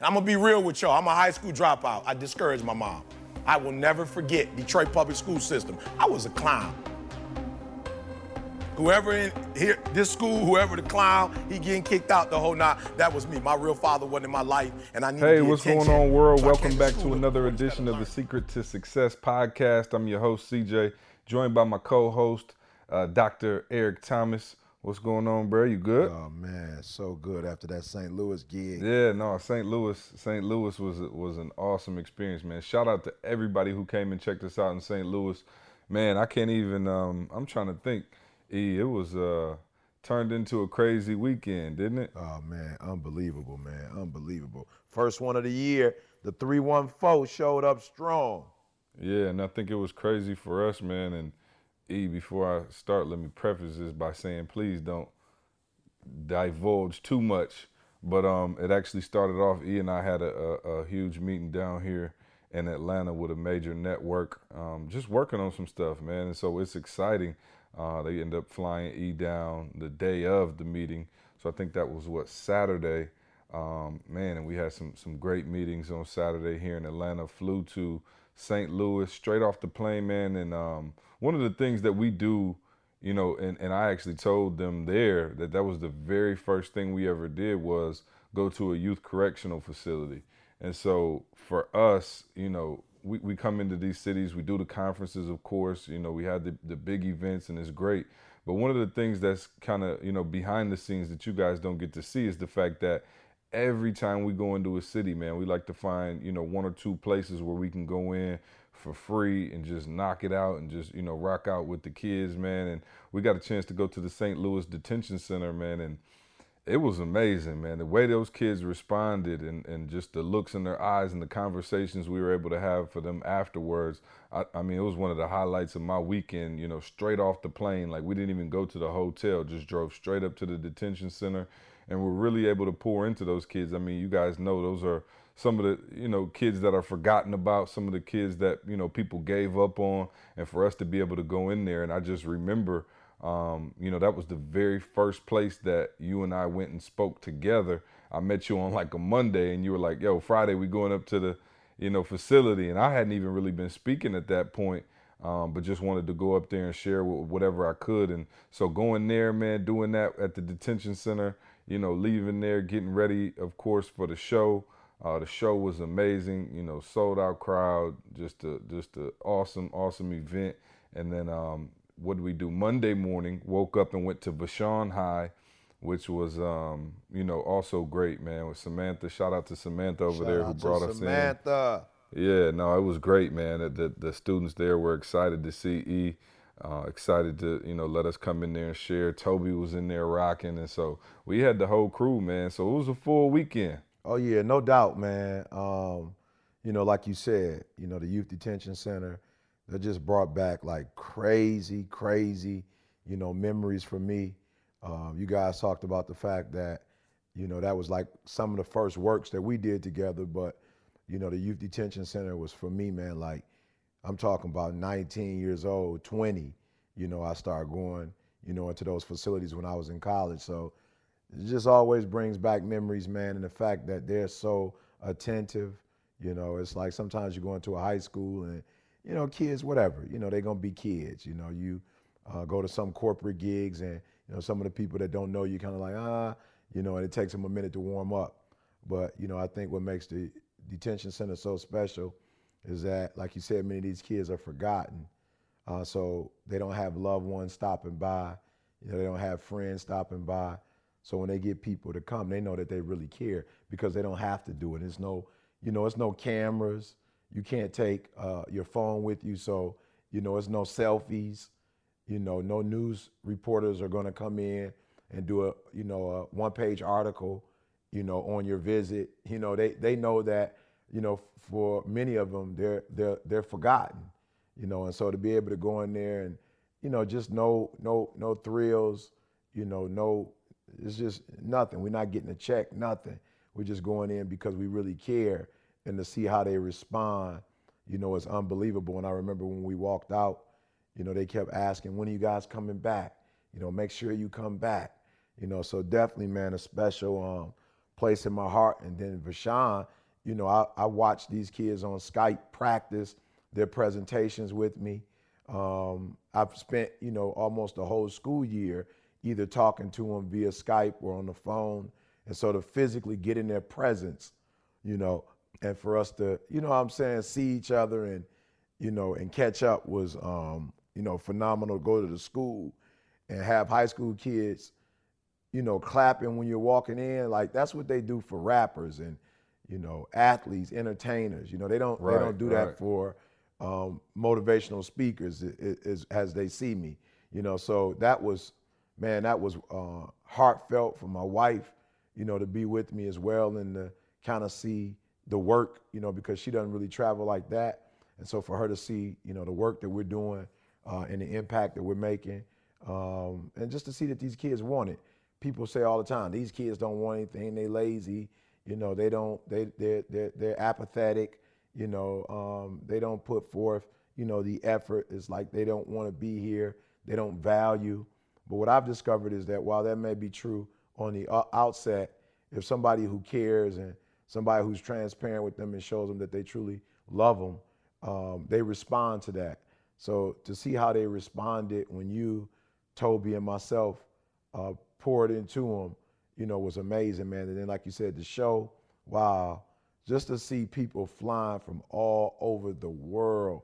[0.00, 0.96] I'm gonna be real with y'all.
[0.96, 2.04] I'm a high school dropout.
[2.06, 3.02] I discouraged my mom.
[3.44, 5.76] I will never forget Detroit public school system.
[5.98, 6.72] I was a clown.
[8.76, 12.78] Whoever in here, this school, whoever the clown, he getting kicked out the whole night.
[12.96, 13.40] That was me.
[13.40, 15.18] My real father wasn't in my life, and I need.
[15.18, 16.44] Hey, what's going on, world?
[16.44, 19.94] Welcome back to another edition of the Secret to Success podcast.
[19.94, 20.92] I'm your host, CJ,
[21.26, 22.54] joined by my co-host,
[22.88, 23.66] uh, Dr.
[23.68, 24.54] Eric Thomas.
[24.88, 25.64] What's going on, bro?
[25.64, 26.10] You good?
[26.10, 28.10] Oh man, so good after that St.
[28.10, 28.80] Louis gig.
[28.80, 29.66] Yeah, no, St.
[29.66, 30.42] Louis, St.
[30.42, 32.62] Louis was was an awesome experience, man.
[32.62, 35.04] Shout out to everybody who came and checked us out in St.
[35.04, 35.44] Louis.
[35.90, 36.88] Man, I can't even.
[36.88, 38.06] Um, I'm trying to think.
[38.50, 39.56] E, it was uh,
[40.02, 42.10] turned into a crazy weekend, didn't it?
[42.16, 44.68] Oh man, unbelievable, man, unbelievable.
[44.88, 48.46] First one of the year, the three one four showed up strong.
[48.98, 51.32] Yeah, and I think it was crazy for us, man, and
[51.88, 55.08] E, before I start, let me preface this by saying please don't
[56.26, 57.68] divulge too much.
[58.02, 59.64] But um, it actually started off.
[59.64, 62.14] E and I had a, a, a huge meeting down here
[62.52, 66.28] in Atlanta with a major network, um, just working on some stuff, man.
[66.28, 67.36] And so it's exciting.
[67.76, 71.08] Uh, they end up flying E down the day of the meeting.
[71.42, 73.10] So I think that was what Saturday,
[73.52, 74.36] um, man.
[74.36, 77.28] And we had some some great meetings on Saturday here in Atlanta.
[77.28, 78.00] Flew to
[78.40, 78.70] St.
[78.72, 80.36] Louis straight off the plane, man.
[80.36, 82.56] And um, one of the things that we do,
[83.02, 86.72] you know, and, and I actually told them there that that was the very first
[86.72, 88.02] thing we ever did was
[88.34, 90.22] go to a youth correctional facility.
[90.60, 94.64] And so for us, you know, we, we come into these cities, we do the
[94.64, 98.06] conferences, of course, you know, we have the, the big events and it's great.
[98.46, 101.32] But one of the things that's kind of, you know, behind the scenes that you
[101.32, 103.04] guys don't get to see is the fact that
[103.52, 106.64] every time we go into a city, man, we like to find, you know, one
[106.64, 108.38] or two places where we can go in
[108.72, 111.90] for free and just knock it out and just, you know, rock out with the
[111.90, 112.68] kids, man.
[112.68, 112.82] And
[113.12, 114.38] we got a chance to go to the St.
[114.38, 115.98] Louis Detention Center, man, and
[116.66, 117.78] it was amazing, man.
[117.78, 121.26] The way those kids responded and, and just the looks in their eyes and the
[121.26, 124.02] conversations we were able to have for them afterwards.
[124.30, 127.20] I, I, mean, it was one of the highlights of my weekend, you know, straight
[127.20, 127.88] off the plane.
[127.88, 131.08] Like, we didn't even go to the hotel, just drove straight up to the detention
[131.08, 131.48] center
[131.88, 133.72] and we're really able to pour into those kids.
[133.72, 135.04] I mean, you guys know those are
[135.36, 138.58] some of the you know kids that are forgotten about, some of the kids that
[138.66, 141.64] you know people gave up on, and for us to be able to go in
[141.64, 142.86] there, and I just remember.
[143.20, 146.80] Um, you know, that was the very first place that you and I went and
[146.80, 147.82] spoke together.
[148.12, 150.92] I met you on like a Monday, and you were like, "Yo, Friday we going
[150.92, 151.36] up to the,
[151.78, 154.84] you know, facility," and I hadn't even really been speaking at that point,
[155.22, 158.10] um, but just wanted to go up there and share whatever I could.
[158.10, 161.36] And so going there, man, doing that at the detention center,
[161.68, 164.64] you know, leaving there, getting ready, of course, for the show.
[165.04, 169.70] Uh, the show was amazing, you know, sold out crowd, just a just an awesome,
[169.72, 170.56] awesome event.
[170.96, 172.50] And then um, what did we do?
[172.50, 175.30] Monday morning, woke up and went to Vashon High,
[175.80, 178.48] which was um, you know also great, man.
[178.48, 181.84] With Samantha, shout out to Samantha over shout there who brought us Samantha.
[181.84, 182.24] in.
[182.24, 183.60] Yeah, no, it was great, man.
[183.60, 186.16] The, the, the students there were excited to see E.
[186.64, 189.12] Uh, excited to you know let us come in there and share.
[189.12, 192.50] Toby was in there rocking, and so we had the whole crew, man.
[192.50, 193.78] So it was a full weekend.
[194.04, 195.44] Oh yeah, no doubt, man.
[195.52, 196.14] Um,
[196.64, 199.20] you know, like you said, you know, the youth detention center
[199.68, 202.64] that just brought back like crazy, crazy,
[203.06, 204.34] you know, memories for me.
[204.82, 206.82] Um, you guys talked about the fact that,
[207.34, 210.56] you know, that was like some of the first works that we did together, but
[211.08, 213.44] you know, the youth detention center was for me, man, like
[214.04, 216.54] I'm talking about 19 years old, 20.
[216.96, 218.12] You know, I started going,
[218.44, 220.40] you know, into those facilities when I was in college.
[220.40, 220.72] So
[221.36, 225.74] it just always brings back memories, man, and the fact that they're so attentive.
[226.20, 228.62] You know, it's like sometimes you go into a high school and,
[229.04, 231.24] you know, kids, whatever, you know, they're gonna be kids.
[231.24, 231.80] You know, you
[232.32, 235.30] uh, go to some corporate gigs and, you know, some of the people that don't
[235.30, 236.34] know you kind of like, ah,
[236.74, 238.36] you know, and it takes them a minute to warm up.
[238.88, 240.30] But, you know, I think what makes the
[240.68, 242.14] detention center so special
[242.64, 245.06] is that, like you said, many of these kids are forgotten.
[245.66, 248.34] Uh, so they don't have loved ones stopping by.
[248.84, 250.56] You know, they don't have friends stopping by.
[251.02, 254.02] So when they get people to come, they know that they really care because they
[254.02, 254.80] don't have to do it.
[254.80, 255.28] There's no,
[255.62, 256.96] you know, it's no cameras.
[257.32, 259.36] You can't take uh, your phone with you.
[259.36, 259.76] So,
[260.10, 261.48] you know, it's no selfies.
[262.06, 264.72] You know, no news reporters are going to come in
[265.10, 267.44] and do a, you know, a one-page article,
[267.92, 269.10] you know, on your visit.
[269.24, 270.56] You know, they they know that
[270.92, 274.00] you know, for many of them, they're they're they're forgotten,
[274.60, 276.36] you know, and so to be able to go in there and,
[276.82, 279.12] you know, just no no no thrills,
[279.54, 280.32] you know, no,
[280.82, 281.80] it's just nothing.
[281.80, 283.18] We're not getting a check, nothing.
[283.54, 285.48] We're just going in because we really care,
[285.86, 287.40] and to see how they respond,
[287.88, 288.98] you know, is unbelievable.
[288.98, 290.40] And I remember when we walked out,
[290.96, 293.16] you know, they kept asking, when are you guys coming back?
[293.54, 294.92] You know, make sure you come back.
[295.40, 297.52] You know, so definitely, man, a special um,
[297.96, 298.80] place in my heart.
[298.82, 299.86] And then Vashon,
[300.24, 303.16] you know, I, I watched these kids on Skype practice
[303.52, 305.02] their presentations with me.
[305.48, 308.86] Um, I've spent, you know, almost the whole school year
[309.22, 311.90] either talking to them via Skype or on the phone,
[312.26, 314.32] and sort of physically get in their presence,
[314.84, 315.24] you know,
[315.62, 318.22] and for us to, you know, I'm saying, see each other and,
[318.78, 321.78] you know, and catch up was, um, you know, phenomenal.
[321.78, 322.72] Go to the school
[323.28, 324.72] and have high school kids,
[325.52, 327.30] you know, clapping when you're walking in.
[327.30, 329.16] Like that's what they do for rappers and,
[329.68, 331.52] you know, athletes, entertainers.
[331.52, 332.54] You know, they don't Right, they don't do right.
[332.54, 333.16] that for
[333.60, 336.96] um, motivational speakers i- i- is, as they see me.
[337.32, 338.52] You know, so that was,
[338.98, 341.72] man, that was uh, heartfelt for my wife.
[342.16, 343.92] You know, to be with me as well and to
[344.24, 344.94] kind of see
[345.28, 345.80] the work.
[345.92, 347.82] You know, because she doesn't really travel like that,
[348.18, 350.46] and so for her to see, you know, the work that we're doing
[350.86, 352.42] uh, and the impact that we're making,
[352.86, 354.98] um, and just to see that these kids want it.
[355.40, 357.54] People say all the time, these kids don't want anything.
[357.54, 358.28] They lazy.
[358.68, 359.40] You know, they don't.
[359.48, 361.40] They they're they're, they're apathetic.
[361.74, 363.88] You know, um, they don't put forth.
[364.16, 365.06] You know, the effort.
[365.10, 366.76] It's like they don't want to be here.
[367.06, 368.04] They don't value.
[368.48, 370.68] But what I've discovered is that while that may be true
[370.98, 372.10] on the outset,
[372.52, 373.94] if somebody who cares and
[374.26, 377.58] somebody who's transparent with them and shows them that they truly love them,
[378.02, 379.60] um, they respond to that.
[379.96, 382.48] So to see how they responded when you,
[382.94, 384.04] Toby, and myself
[384.54, 385.96] uh, poured into them,
[386.38, 387.42] you know, was amazing, man.
[387.42, 388.72] And then, like you said, the show,
[389.06, 389.64] wow,
[390.06, 393.62] just to see people flying from all over the world.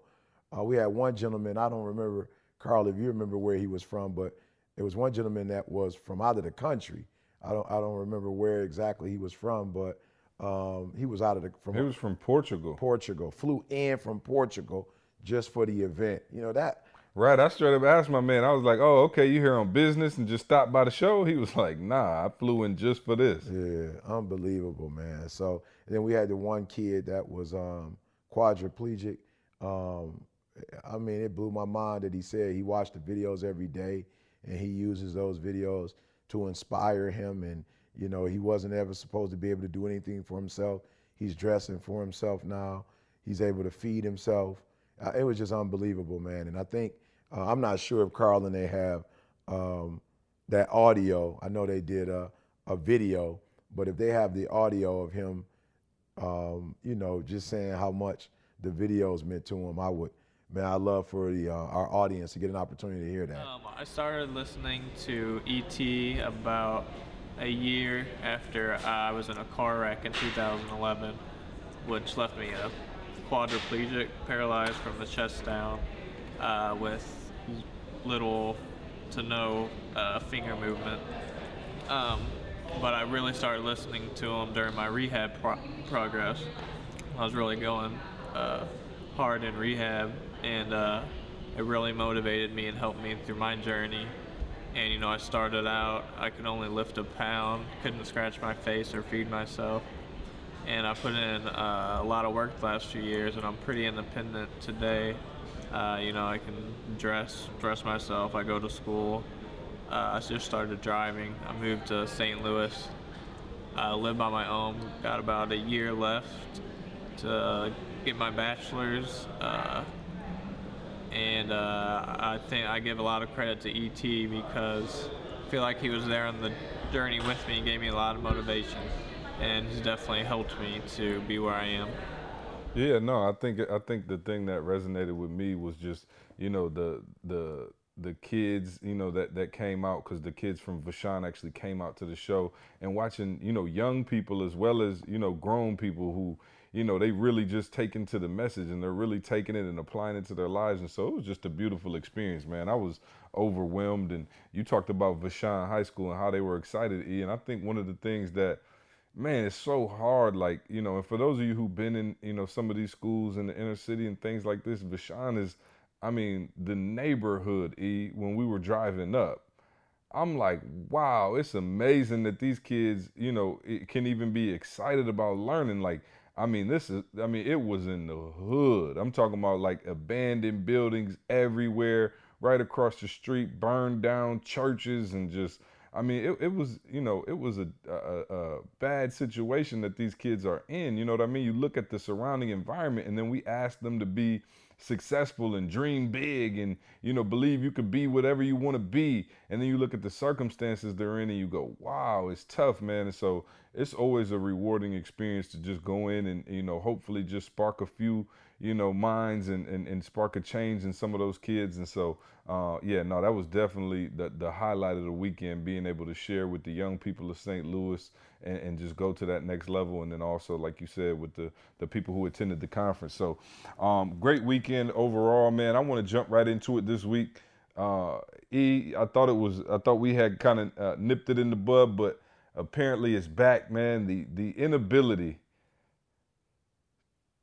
[0.56, 2.28] Uh, we had one gentleman, I don't remember,
[2.58, 4.36] Carl, if you remember where he was from, but
[4.76, 7.06] it was one gentleman that was from out of the country.
[7.42, 10.00] I don't, I don't remember where exactly he was from, but
[10.40, 12.74] um, he was out of the from He was from Portugal.
[12.74, 13.30] Portugal.
[13.30, 14.88] Flew in from Portugal
[15.22, 16.22] just for the event.
[16.32, 18.42] You know that Right, I straight up asked my man.
[18.42, 21.22] I was like, "Oh, okay, you here on business and just stopped by the show?"
[21.22, 25.28] He was like, "Nah, I flew in just for this." Yeah, unbelievable, man.
[25.28, 27.96] So then we had the one kid that was um,
[28.34, 29.18] quadriplegic.
[29.60, 30.20] Um,
[30.84, 34.04] I mean, it blew my mind that he said he watched the videos every day
[34.46, 35.94] and he uses those videos
[36.30, 37.44] to inspire him.
[37.44, 37.64] And
[37.96, 40.82] you know, he wasn't ever supposed to be able to do anything for himself.
[41.14, 42.86] He's dressing for himself now.
[43.24, 44.62] He's able to feed himself.
[45.00, 46.48] Uh, it was just unbelievable, man.
[46.48, 46.92] And I think
[47.36, 49.04] uh, I'm not sure if Carl and they have
[49.48, 50.00] um,
[50.48, 51.38] that audio.
[51.42, 52.30] I know they did a,
[52.66, 53.40] a video,
[53.74, 55.44] but if they have the audio of him,
[56.20, 58.30] um, you know, just saying how much
[58.62, 60.10] the videos meant to him, I would,
[60.52, 63.44] man, I love for the uh, our audience to get an opportunity to hear that.
[63.44, 66.86] Um, I started listening to ET about
[67.40, 71.14] a year after I was in a car wreck in 2011,
[71.86, 72.70] which left me a
[73.28, 75.80] quadriplegic, paralyzed from the chest down,
[76.38, 77.23] uh, with
[78.04, 78.56] little
[79.12, 81.00] to no uh, finger movement.
[81.88, 82.20] Um,
[82.80, 85.58] but I really started listening to them during my rehab pro-
[85.88, 86.42] progress.
[87.16, 87.98] I was really going
[88.34, 88.64] uh,
[89.16, 90.12] hard in rehab,
[90.42, 91.02] and uh,
[91.56, 94.06] it really motivated me and helped me through my journey.
[94.74, 98.54] And you know, I started out, I could only lift a pound, couldn't scratch my
[98.54, 99.82] face or feed myself.
[100.66, 103.56] And I put in uh, a lot of work the last few years, and I'm
[103.58, 105.14] pretty independent today.
[105.74, 106.54] Uh, you know, I can
[106.98, 108.36] dress, dress myself.
[108.36, 109.24] I go to school.
[109.90, 111.34] Uh, I just started driving.
[111.48, 112.44] I moved to St.
[112.44, 112.88] Louis.
[113.74, 114.76] I live by my own.
[115.02, 116.28] Got about a year left
[117.18, 117.72] to
[118.04, 119.26] get my bachelor's.
[119.40, 119.82] Uh,
[121.10, 125.08] and uh, I think I give a lot of credit to ET because
[125.44, 126.52] I feel like he was there on the
[126.92, 128.78] journey with me and gave me a lot of motivation.
[129.40, 131.88] And he's definitely helped me to be where I am.
[132.74, 136.06] Yeah, no, I think I think the thing that resonated with me was just
[136.38, 140.58] you know the the the kids you know that that came out because the kids
[140.58, 144.56] from Vashon actually came out to the show and watching you know young people as
[144.56, 146.36] well as you know grown people who
[146.72, 149.78] you know they really just taking to the message and they're really taking it and
[149.78, 150.80] applying it to their lives.
[150.80, 152.68] And so it was just a beautiful experience man.
[152.68, 152.98] I was
[153.36, 157.36] overwhelmed and you talked about Vashon high school and how they were excited and i
[157.36, 158.60] think one of the things that
[159.14, 160.36] man, it's so hard.
[160.36, 162.76] Like, you know, and for those of you who've been in, you know, some of
[162.76, 165.56] these schools in the inner city and things like this, Vashon is,
[166.02, 169.42] I mean, the neighborhood, E, when we were driving up,
[170.12, 175.38] I'm like, wow, it's amazing that these kids, you know, can even be excited about
[175.38, 175.80] learning.
[175.80, 176.02] Like,
[176.36, 178.96] I mean, this is, I mean, it was in the hood.
[178.96, 185.30] I'm talking about like abandoned buildings everywhere, right across the street, burned down churches, and
[185.30, 185.60] just,
[185.94, 189.96] I mean, it, it was, you know, it was a, a, a bad situation that
[189.96, 190.96] these kids are in.
[190.96, 191.44] You know what I mean?
[191.44, 194.42] You look at the surrounding environment, and then we ask them to be
[194.76, 198.78] successful and dream big and you know believe you could be whatever you want to
[198.80, 202.44] be and then you look at the circumstances they're in and you go wow it's
[202.44, 206.62] tough man and so it's always a rewarding experience to just go in and you
[206.62, 208.26] know hopefully just spark a few
[208.60, 211.76] you know minds and, and, and spark a change in some of those kids.
[211.78, 212.18] And so
[212.48, 216.14] uh, yeah no that was definitely the, the highlight of the weekend being able to
[216.14, 218.10] share with the young people of st louis
[218.42, 220.02] and, and just go to that next level.
[220.02, 223.14] And then also like you said with the the people who attended the conference.
[223.14, 223.38] So
[223.78, 225.76] um, great weekend overall man.
[225.76, 227.40] I want to jump right into it this week.
[227.76, 228.20] Uh,
[228.52, 231.50] e i thought it was i thought we had kind of uh, nipped it in
[231.50, 232.20] the bud but
[232.56, 234.06] apparently it's back man.
[234.06, 235.38] The the inability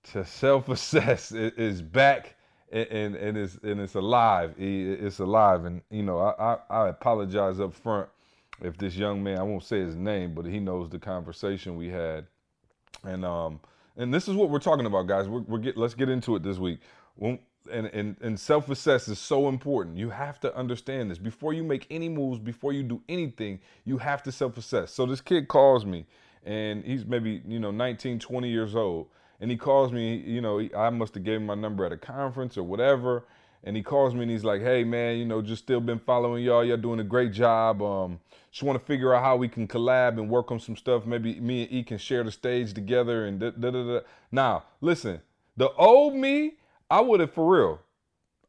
[0.03, 2.35] to self-assess is back
[2.71, 4.55] and and it's and it's alive.
[4.57, 8.07] It's alive, and you know I, I, I apologize up front
[8.61, 11.89] if this young man I won't say his name, but he knows the conversation we
[11.89, 12.27] had,
[13.03, 13.59] and um
[13.97, 15.27] and this is what we're talking about, guys.
[15.27, 16.79] We're, we're get let's get into it this week.
[17.19, 19.97] and and and self-assess is so important.
[19.97, 23.59] You have to understand this before you make any moves, before you do anything.
[23.83, 24.93] You have to self-assess.
[24.93, 26.05] So this kid calls me,
[26.45, 29.07] and he's maybe you know 19, 20 years old
[29.41, 31.97] and he calls me, you know, I must have gave him my number at a
[31.97, 33.25] conference or whatever.
[33.63, 36.43] And he calls me and he's like, hey man, you know, just still been following
[36.43, 36.63] y'all.
[36.63, 37.81] Y'all doing a great job.
[37.81, 38.19] Um,
[38.51, 41.05] just want to figure out how we can collab and work on some stuff.
[41.05, 43.83] Maybe me and E can share the stage together and da da da.
[43.83, 43.99] da.
[44.31, 45.21] Now, listen,
[45.57, 46.53] the old me,
[46.89, 47.81] I would have for real,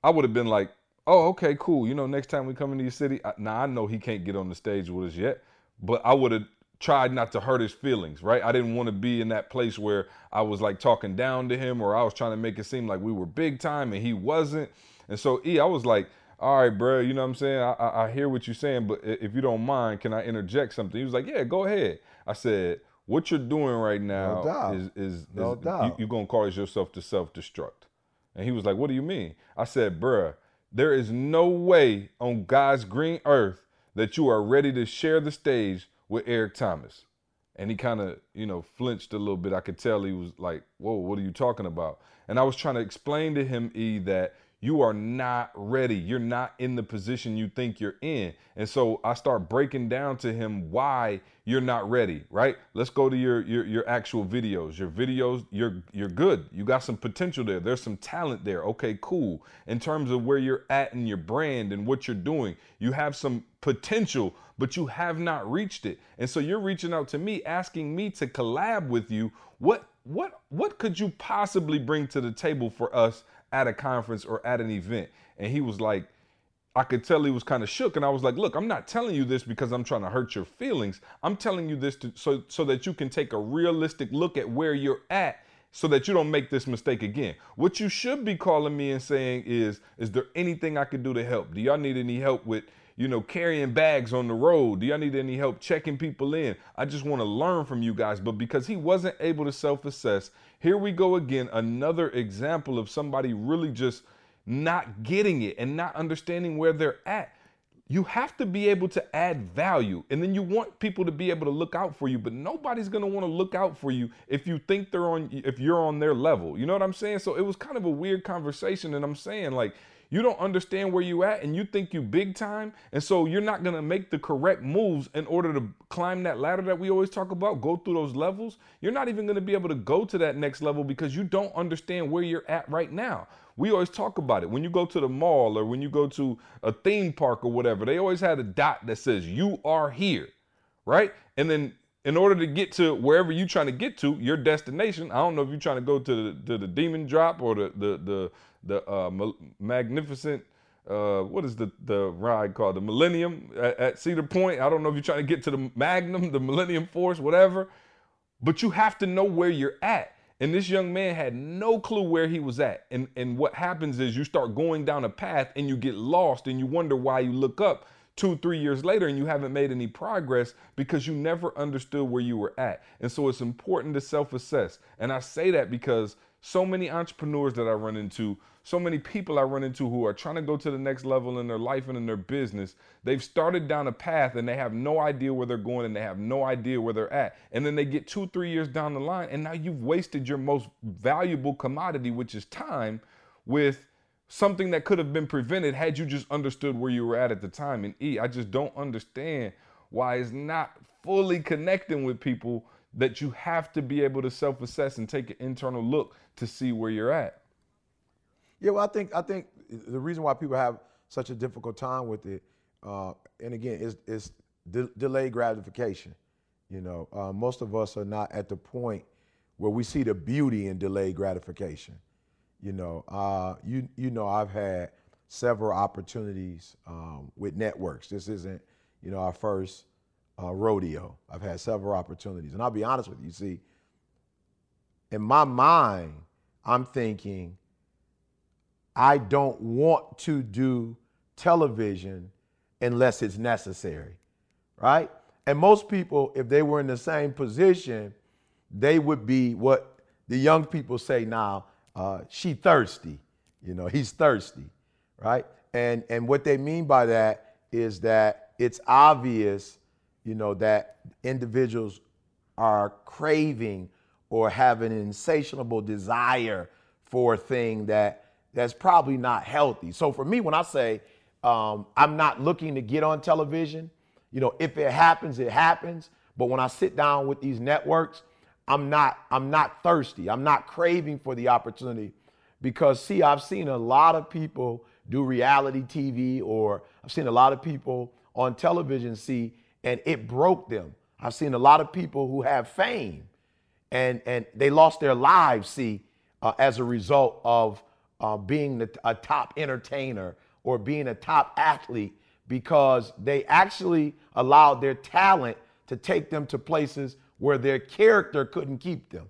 [0.05, 0.71] I would have been like,
[1.07, 1.87] oh, okay, cool.
[1.87, 4.25] You know, next time we come into your city, I, now I know he can't
[4.25, 5.43] get on the stage with us yet,
[5.83, 6.45] but I would have
[6.83, 8.43] tried not to hurt his feelings, right?
[8.43, 11.57] I didn't want to be in that place where I was like talking down to
[11.57, 14.03] him or I was trying to make it seem like we were big time and
[14.03, 14.69] he wasn't.
[15.09, 16.09] And so, E, I was like,
[16.41, 17.61] all right, bro, you know what I'm saying?
[17.61, 20.75] I, I, I hear what you're saying, but if you don't mind, can I interject
[20.75, 20.99] something?
[20.99, 22.01] He was like, yeah, go ahead.
[22.27, 25.99] I said, what you're doing right now no is, is, no is doubt.
[26.01, 27.87] you, are going to cause yourself to self-destruct.
[28.35, 29.37] And he was like, what do you mean?
[29.57, 30.35] I said, bruh,
[30.73, 33.61] there is no way on God's green earth
[33.95, 37.07] that you are ready to share the stage with Eric Thomas.
[37.57, 39.55] And he kind of, you know, flinched a little bit.
[39.55, 42.01] I could tell he was like, whoa, what are you talking about?
[42.29, 45.97] And I was trying to explain to him, E, that you are not ready.
[45.97, 48.33] You're not in the position you think you're in.
[48.55, 52.57] And so I start breaking down to him why you're not ready, right?
[52.73, 54.79] Let's go to your your your actual videos.
[54.79, 56.47] Your videos, you're you're good.
[56.53, 57.59] You got some potential there.
[57.59, 58.63] There's some talent there.
[58.63, 59.45] Okay, cool.
[59.67, 63.17] In terms of where you're at in your brand and what you're doing, you have
[63.17, 65.99] some potential, but you have not reached it.
[66.19, 69.33] And so you're reaching out to me asking me to collab with you.
[69.59, 74.25] What what what could you possibly bring to the table for us at a conference
[74.25, 75.09] or at an event.
[75.39, 76.09] And he was like,
[76.75, 77.97] I could tell he was kind of shook.
[77.97, 80.35] And I was like, look, I'm not telling you this because I'm trying to hurt
[80.35, 81.01] your feelings.
[81.23, 84.49] I'm telling you this to, so, so that you can take a realistic look at
[84.49, 87.35] where you're at so that you don't make this mistake again.
[87.57, 91.13] What you should be calling me and saying is, is there anything I can do
[91.15, 91.55] to help?
[91.55, 92.65] Do y'all need any help with
[92.97, 94.81] you know, carrying bags on the road?
[94.81, 96.57] Do y'all need any help checking people in?
[96.77, 98.21] I just want to learn from you guys.
[98.21, 100.31] But because he wasn't able to self assess,
[100.61, 101.49] here we go again.
[101.53, 104.03] Another example of somebody really just
[104.47, 107.35] not getting it and not understanding where they're at.
[107.89, 111.31] You have to be able to add value, and then you want people to be
[111.31, 112.19] able to look out for you.
[112.19, 115.59] But nobody's gonna want to look out for you if you think they're on, if
[115.59, 116.59] you're on their level.
[116.59, 117.19] You know what I'm saying?
[117.19, 119.75] So it was kind of a weird conversation, and I'm saying like,
[120.13, 123.41] you don't understand where you at and you think you big time and so you're
[123.41, 126.91] not going to make the correct moves in order to climb that ladder that we
[126.91, 128.59] always talk about go through those levels.
[128.83, 131.25] You're not even going to be able to go to that next level because you
[131.25, 133.27] don't understand where you're at right now.
[133.57, 134.51] We always talk about it.
[134.51, 137.51] When you go to the mall or when you go to a theme park or
[137.51, 140.29] whatever they always had a dot that says you are here
[140.87, 141.13] right?
[141.37, 145.11] And then in order to get to wherever you're trying to get to your destination
[145.13, 147.55] i don't know if you're trying to go to the, to the demon drop or
[147.55, 148.31] the the the
[148.65, 149.11] the uh,
[149.61, 150.43] magnificent
[150.89, 154.61] uh, what is the the ride called the Millennium at, at, Cedar Point.
[154.61, 157.69] I don't know if you're trying to get to the Magnum, the Millennium Force, whatever,
[158.43, 160.17] but you have to know where you're at.
[160.41, 162.87] And this young man had no clue where he was at.
[162.91, 166.49] And and what happens is you start going down a path and you get lost
[166.49, 169.71] and you wonder why you look up two, three years later and you haven't made
[169.71, 172.83] any progress because you never understood where you were at.
[173.01, 174.79] And so it's important to self-assess.
[174.99, 179.39] And I say that because so many entrepreneurs that I run into so many people
[179.39, 181.89] I run into who are trying to go to the next level in their life
[181.89, 182.77] and in their business.
[183.03, 186.01] They've started down a path and they have no idea where they're going and they
[186.01, 187.37] have no idea where they're at.
[187.51, 190.39] And then they get two, three years down the line, and now you've wasted your
[190.39, 193.01] most valuable commodity, which is time,
[193.47, 193.87] with
[194.33, 197.43] something that could have been prevented had you just understood where you were at at
[197.43, 197.85] the time.
[197.85, 199.53] And E, I just don't understand
[199.91, 200.71] why it's not
[201.03, 205.29] fully connecting with people that you have to be able to self assess and take
[205.29, 207.43] an internal look to see where you're at.
[208.59, 212.09] Yeah, well, I think I think the reason why people have such a difficult time
[212.09, 212.43] with it,
[212.83, 214.33] uh, and again, is is
[214.71, 216.15] de- delayed gratification.
[216.71, 219.05] You know, uh, most of us are not at the point
[219.59, 221.97] where we see the beauty in delayed gratification.
[222.63, 224.91] You know, uh, you you know, I've had
[225.29, 228.09] several opportunities um, with networks.
[228.09, 228.61] This isn't,
[229.03, 229.87] you know, our first
[230.41, 231.17] uh, rodeo.
[231.31, 233.31] I've had several opportunities, and I'll be honest with you.
[233.31, 233.61] See,
[235.11, 236.15] in my mind,
[236.65, 237.57] I'm thinking,
[238.95, 240.97] I don't want to do
[241.37, 242.31] television
[242.81, 244.17] unless it's necessary,
[244.81, 245.11] right?
[245.47, 248.15] And most people, if they were in the same position,
[248.71, 253.19] they would be what the young people say now, uh, she thirsty.
[253.67, 254.65] You know, he's thirsty,
[255.19, 255.47] right?
[255.73, 259.79] And and what they mean by that is that it's obvious,
[260.25, 262.01] you know, that individuals
[262.59, 263.89] are craving
[264.31, 266.69] or have an insatiable desire
[267.05, 269.93] for a thing that that's probably not healthy.
[269.93, 271.01] So for me, when I say
[271.43, 273.91] um, I'm not looking to get on television,
[274.31, 276.11] you know, if it happens, it happens.
[276.37, 278.23] But when I sit down with these networks,
[278.69, 280.31] I'm not I'm not thirsty.
[280.31, 282.13] I'm not craving for the opportunity
[282.61, 287.33] because see, I've seen a lot of people do reality TV or I've seen a
[287.33, 289.55] lot of people on television see
[289.85, 290.95] and it broke them.
[291.21, 293.29] I've seen a lot of people who have fame
[293.91, 296.05] and and they lost their lives see
[296.41, 297.83] uh, as a result of
[298.21, 302.17] uh, being the, a top entertainer or being a top athlete
[302.47, 305.57] because they actually allowed their talent
[305.89, 309.27] to take them to places where their character couldn't keep them.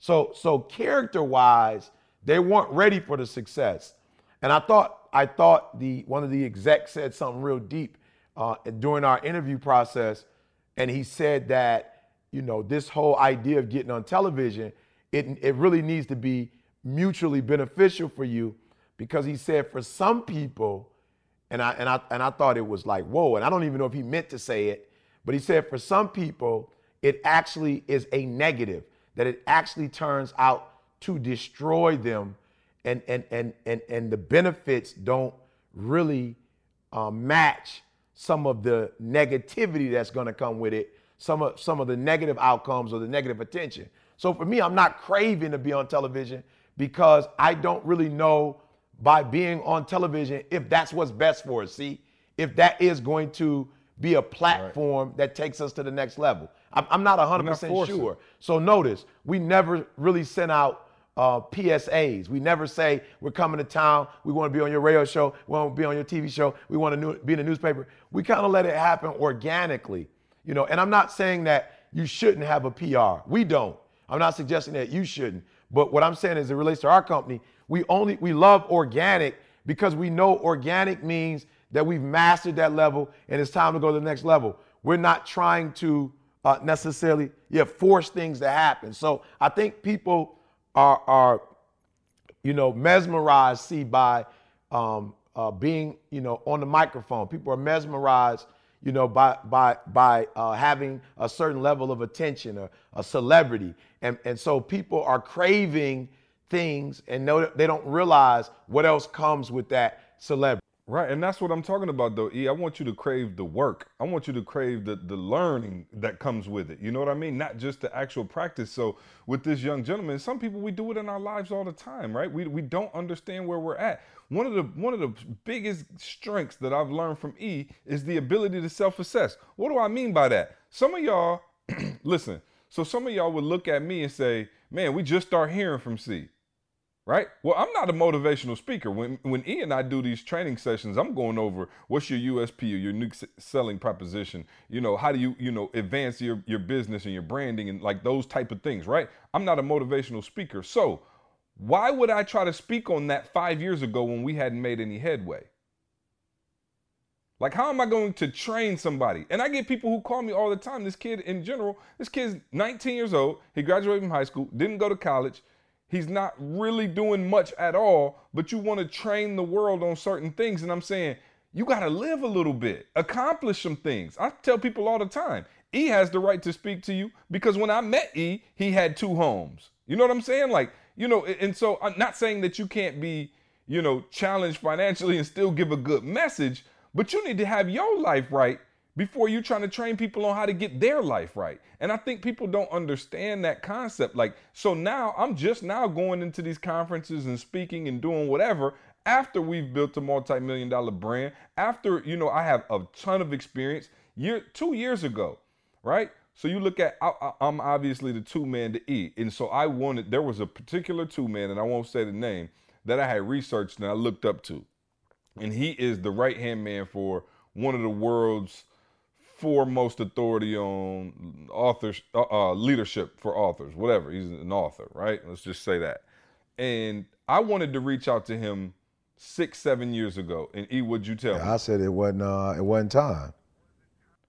[0.00, 1.92] So, so character-wise,
[2.24, 3.94] they weren't ready for the success.
[4.42, 7.98] And I thought, I thought the one of the execs said something real deep
[8.36, 10.24] uh, during our interview process,
[10.76, 14.72] and he said that you know this whole idea of getting on television,
[15.12, 16.50] it it really needs to be
[16.82, 18.56] mutually beneficial for you,
[18.96, 20.90] because he said for some people,
[21.48, 23.78] and I and I and I thought it was like whoa, and I don't even
[23.78, 24.90] know if he meant to say it,
[25.24, 28.84] but he said for some people it actually is a negative,
[29.16, 32.36] that it actually turns out to destroy them
[32.84, 35.34] and and and and, and the benefits don't
[35.74, 36.36] really
[36.92, 37.82] uh, match
[38.14, 41.96] some of the negativity that's going to come with it some of some of the
[41.96, 43.88] negative outcomes or the negative attention.
[44.16, 46.42] So for me i'm not craving to be on television
[46.76, 48.60] because i don't really know
[49.00, 52.00] by being on television if that's what's best for us see
[52.38, 53.68] if that is going to
[54.02, 55.16] be a platform right.
[55.16, 58.18] that takes us to the next level I'm, I'm not 100% sure.
[58.40, 62.28] So notice, we never really sent out uh, PSAs.
[62.28, 65.34] We never say, we're coming to town, we want to be on your radio show,
[65.46, 67.86] we want to be on your TV show, we want to be in the newspaper.
[68.10, 70.08] We kind of let it happen organically,
[70.44, 70.64] you know.
[70.66, 73.28] And I'm not saying that you shouldn't have a PR.
[73.28, 73.76] We don't.
[74.08, 75.44] I'm not suggesting that you shouldn't.
[75.70, 77.40] But what I'm saying is it relates to our company.
[77.68, 79.36] We only we love organic
[79.66, 83.88] because we know organic means that we've mastered that level and it's time to go
[83.88, 84.58] to the next level.
[84.82, 86.12] We're not trying to
[86.44, 88.92] uh, necessarily yeah force things to happen.
[88.92, 90.38] So I think people
[90.74, 91.42] are are
[92.42, 94.26] you know mesmerized see by
[94.70, 97.28] um, uh, being you know on the microphone.
[97.28, 98.46] People are mesmerized
[98.82, 103.74] you know by by by uh, having a certain level of attention or a celebrity,
[104.02, 106.08] and and so people are craving
[106.50, 110.60] things and know they don't realize what else comes with that celebrity.
[110.92, 112.30] Right, and that's what I'm talking about though.
[112.34, 113.88] E, I want you to crave the work.
[113.98, 116.80] I want you to crave the the learning that comes with it.
[116.82, 117.38] You know what I mean?
[117.38, 118.70] Not just the actual practice.
[118.70, 121.72] So with this young gentleman, some people we do it in our lives all the
[121.72, 122.30] time, right?
[122.30, 124.02] We we don't understand where we're at.
[124.28, 128.18] One of the one of the biggest strengths that I've learned from E is the
[128.18, 129.38] ability to self-assess.
[129.56, 130.58] What do I mean by that?
[130.68, 131.40] Some of y'all
[132.04, 132.42] listen.
[132.68, 135.80] So some of y'all would look at me and say, "Man, we just start hearing
[135.80, 136.28] from C."
[137.06, 137.26] right?
[137.42, 138.90] Well, I'm not a motivational speaker.
[138.90, 142.62] When when E and I do these training sessions, I'm going over what's your USP
[142.62, 144.44] or your new selling proposition.
[144.68, 147.82] You know, how do you you know advance your your business and your branding and
[147.82, 149.08] like those type of things, right?
[149.34, 151.02] I'm not a motivational speaker, so
[151.56, 154.80] why would I try to speak on that five years ago when we hadn't made
[154.80, 155.44] any headway?
[157.38, 159.26] Like, how am I going to train somebody?
[159.28, 160.84] And I get people who call me all the time.
[160.84, 163.38] This kid, in general, this kid's 19 years old.
[163.52, 165.42] He graduated from high school, didn't go to college
[165.92, 169.94] He's not really doing much at all, but you want to train the world on
[169.94, 170.62] certain things.
[170.62, 171.16] And I'm saying,
[171.52, 174.16] you got to live a little bit, accomplish some things.
[174.18, 177.58] I tell people all the time, E has the right to speak to you because
[177.58, 179.68] when I met E, he had two homes.
[179.86, 180.50] You know what I'm saying?
[180.50, 183.30] Like, you know, and so I'm not saying that you can't be,
[183.66, 187.68] you know, challenged financially and still give a good message, but you need to have
[187.68, 188.58] your life right
[188.96, 191.60] before you trying to train people on how to get their life right.
[191.80, 194.14] And I think people don't understand that concept.
[194.14, 198.74] Like, so now I'm just now going into these conferences and speaking and doing whatever
[199.06, 203.32] after we've built a multi-million dollar brand, after, you know, I have a ton of
[203.32, 203.88] experience.
[204.14, 205.38] Year two years ago,
[205.82, 206.10] right?
[206.34, 209.66] So you look at I, am obviously the two man to eat, and so I
[209.66, 212.50] wanted there was a particular two man, and I won't say the name
[212.84, 214.64] that I had researched and I looked up to,
[215.40, 217.24] and he is the right hand man for
[217.54, 218.64] one of the world's
[219.42, 224.12] foremost authority on authors uh, uh, leadership for authors, whatever.
[224.12, 225.20] He's an author, right?
[225.26, 226.04] Let's just say that.
[226.58, 228.72] And I wanted to reach out to him
[229.16, 230.48] six, seven years ago.
[230.54, 231.50] And E, would you tell yeah, me?
[231.50, 232.22] I said it wasn't.
[232.22, 233.32] Uh, it wasn't time.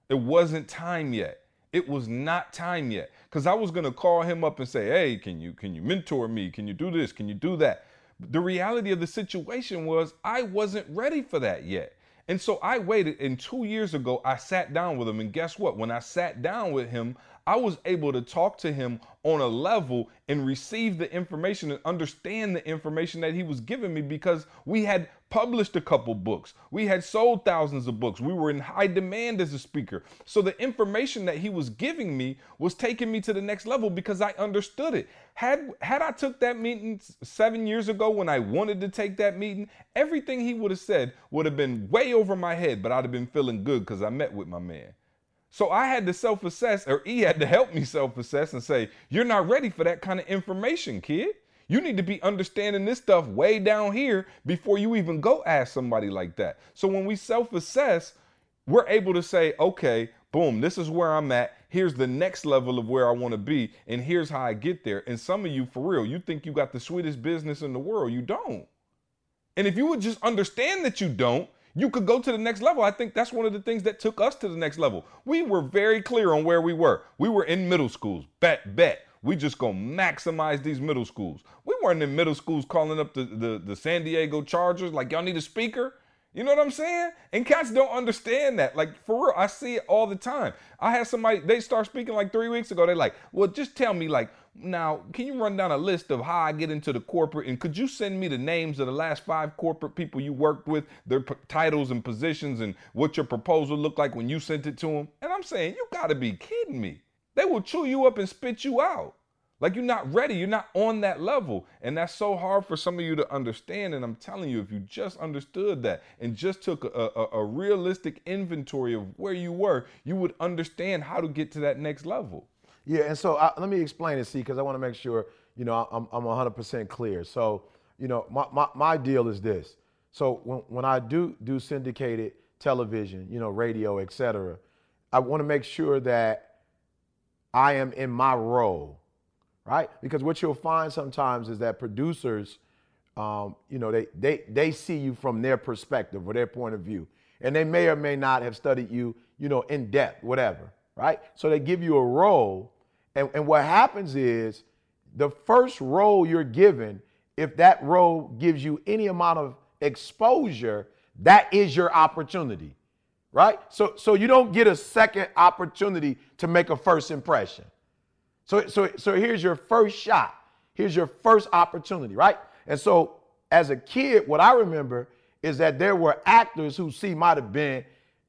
[0.09, 1.41] It wasn't time yet.
[1.71, 3.11] It was not time yet.
[3.29, 6.27] Cause I was gonna call him up and say, "Hey, can you can you mentor
[6.27, 6.49] me?
[6.49, 7.11] Can you do this?
[7.11, 7.85] Can you do that?"
[8.19, 11.93] The reality of the situation was I wasn't ready for that yet.
[12.27, 15.19] And so I waited, and two years ago, I sat down with him.
[15.19, 15.77] And guess what?
[15.77, 19.47] When I sat down with him, I was able to talk to him on a
[19.47, 24.45] level and receive the information and understand the information that he was giving me because
[24.65, 26.53] we had published a couple books.
[26.71, 28.19] We had sold thousands of books.
[28.19, 30.03] We were in high demand as a speaker.
[30.25, 33.89] So the information that he was giving me was taking me to the next level
[33.89, 35.09] because I understood it.
[35.33, 39.37] Had had I took that meeting 7 years ago when I wanted to take that
[39.37, 43.05] meeting, everything he would have said would have been way over my head, but I'd
[43.05, 44.93] have been feeling good cuz I met with my man.
[45.53, 48.63] So I had to self assess, or E had to help me self assess and
[48.63, 51.35] say, You're not ready for that kind of information, kid.
[51.67, 55.71] You need to be understanding this stuff way down here before you even go ask
[55.71, 56.57] somebody like that.
[56.73, 58.15] So when we self assess,
[58.65, 61.55] we're able to say, Okay, boom, this is where I'm at.
[61.69, 64.83] Here's the next level of where I want to be, and here's how I get
[64.83, 65.03] there.
[65.05, 67.79] And some of you, for real, you think you got the sweetest business in the
[67.79, 68.11] world.
[68.11, 68.65] You don't.
[69.55, 72.61] And if you would just understand that you don't, you could go to the next
[72.61, 72.83] level.
[72.83, 75.05] I think that's one of the things that took us to the next level.
[75.25, 77.03] We were very clear on where we were.
[77.17, 78.25] We were in middle schools.
[78.39, 79.07] Bet, bet.
[79.23, 81.41] We just gonna maximize these middle schools.
[81.63, 85.23] We weren't in middle schools calling up the, the, the San Diego Chargers like y'all
[85.23, 85.95] need a speaker.
[86.33, 87.11] You know what I'm saying?
[87.31, 88.75] And cats don't understand that.
[88.75, 90.53] Like for real, I see it all the time.
[90.79, 92.85] I had somebody they start speaking like three weeks ago.
[92.85, 96.21] They're like, well, just tell me like now, can you run down a list of
[96.21, 97.47] how I get into the corporate?
[97.47, 100.67] And could you send me the names of the last five corporate people you worked
[100.67, 104.67] with, their p- titles and positions, and what your proposal looked like when you sent
[104.67, 105.07] it to them?
[105.21, 107.01] And I'm saying, you gotta be kidding me.
[107.35, 109.15] They will chew you up and spit you out.
[109.59, 111.65] Like you're not ready, you're not on that level.
[111.81, 113.93] And that's so hard for some of you to understand.
[113.93, 117.45] And I'm telling you, if you just understood that and just took a, a, a
[117.45, 122.05] realistic inventory of where you were, you would understand how to get to that next
[122.05, 122.47] level.
[122.85, 125.27] Yeah, and so I, let me explain it, see, because I want to make sure,
[125.55, 127.23] you know, I'm, I'm 100% clear.
[127.23, 127.63] So,
[127.97, 129.77] you know, my, my, my deal is this.
[130.11, 134.57] So when, when I do do syndicated television, you know, radio, et cetera,
[135.11, 136.55] I want to make sure that
[137.53, 138.99] I am in my role,
[139.65, 139.89] right?
[140.01, 142.59] Because what you'll find sometimes is that producers,
[143.15, 146.81] um, you know, they, they, they see you from their perspective or their point of
[146.81, 147.07] view.
[147.41, 151.19] And they may or may not have studied you, you know, in depth, whatever, right?
[151.35, 152.72] So they give you a role
[153.15, 154.63] and, and what happens is
[155.15, 157.01] the first role you're given,
[157.37, 160.87] if that role gives you any amount of exposure,
[161.19, 162.75] that is your opportunity.
[163.31, 163.59] Right?
[163.69, 167.65] So so you don't get a second opportunity to make a first impression.
[168.45, 170.35] So so so here's your first shot.
[170.75, 172.37] Here's your first opportunity, right?
[172.67, 173.15] And so
[173.51, 175.07] as a kid, what I remember
[175.41, 177.83] is that there were actors who see might have been,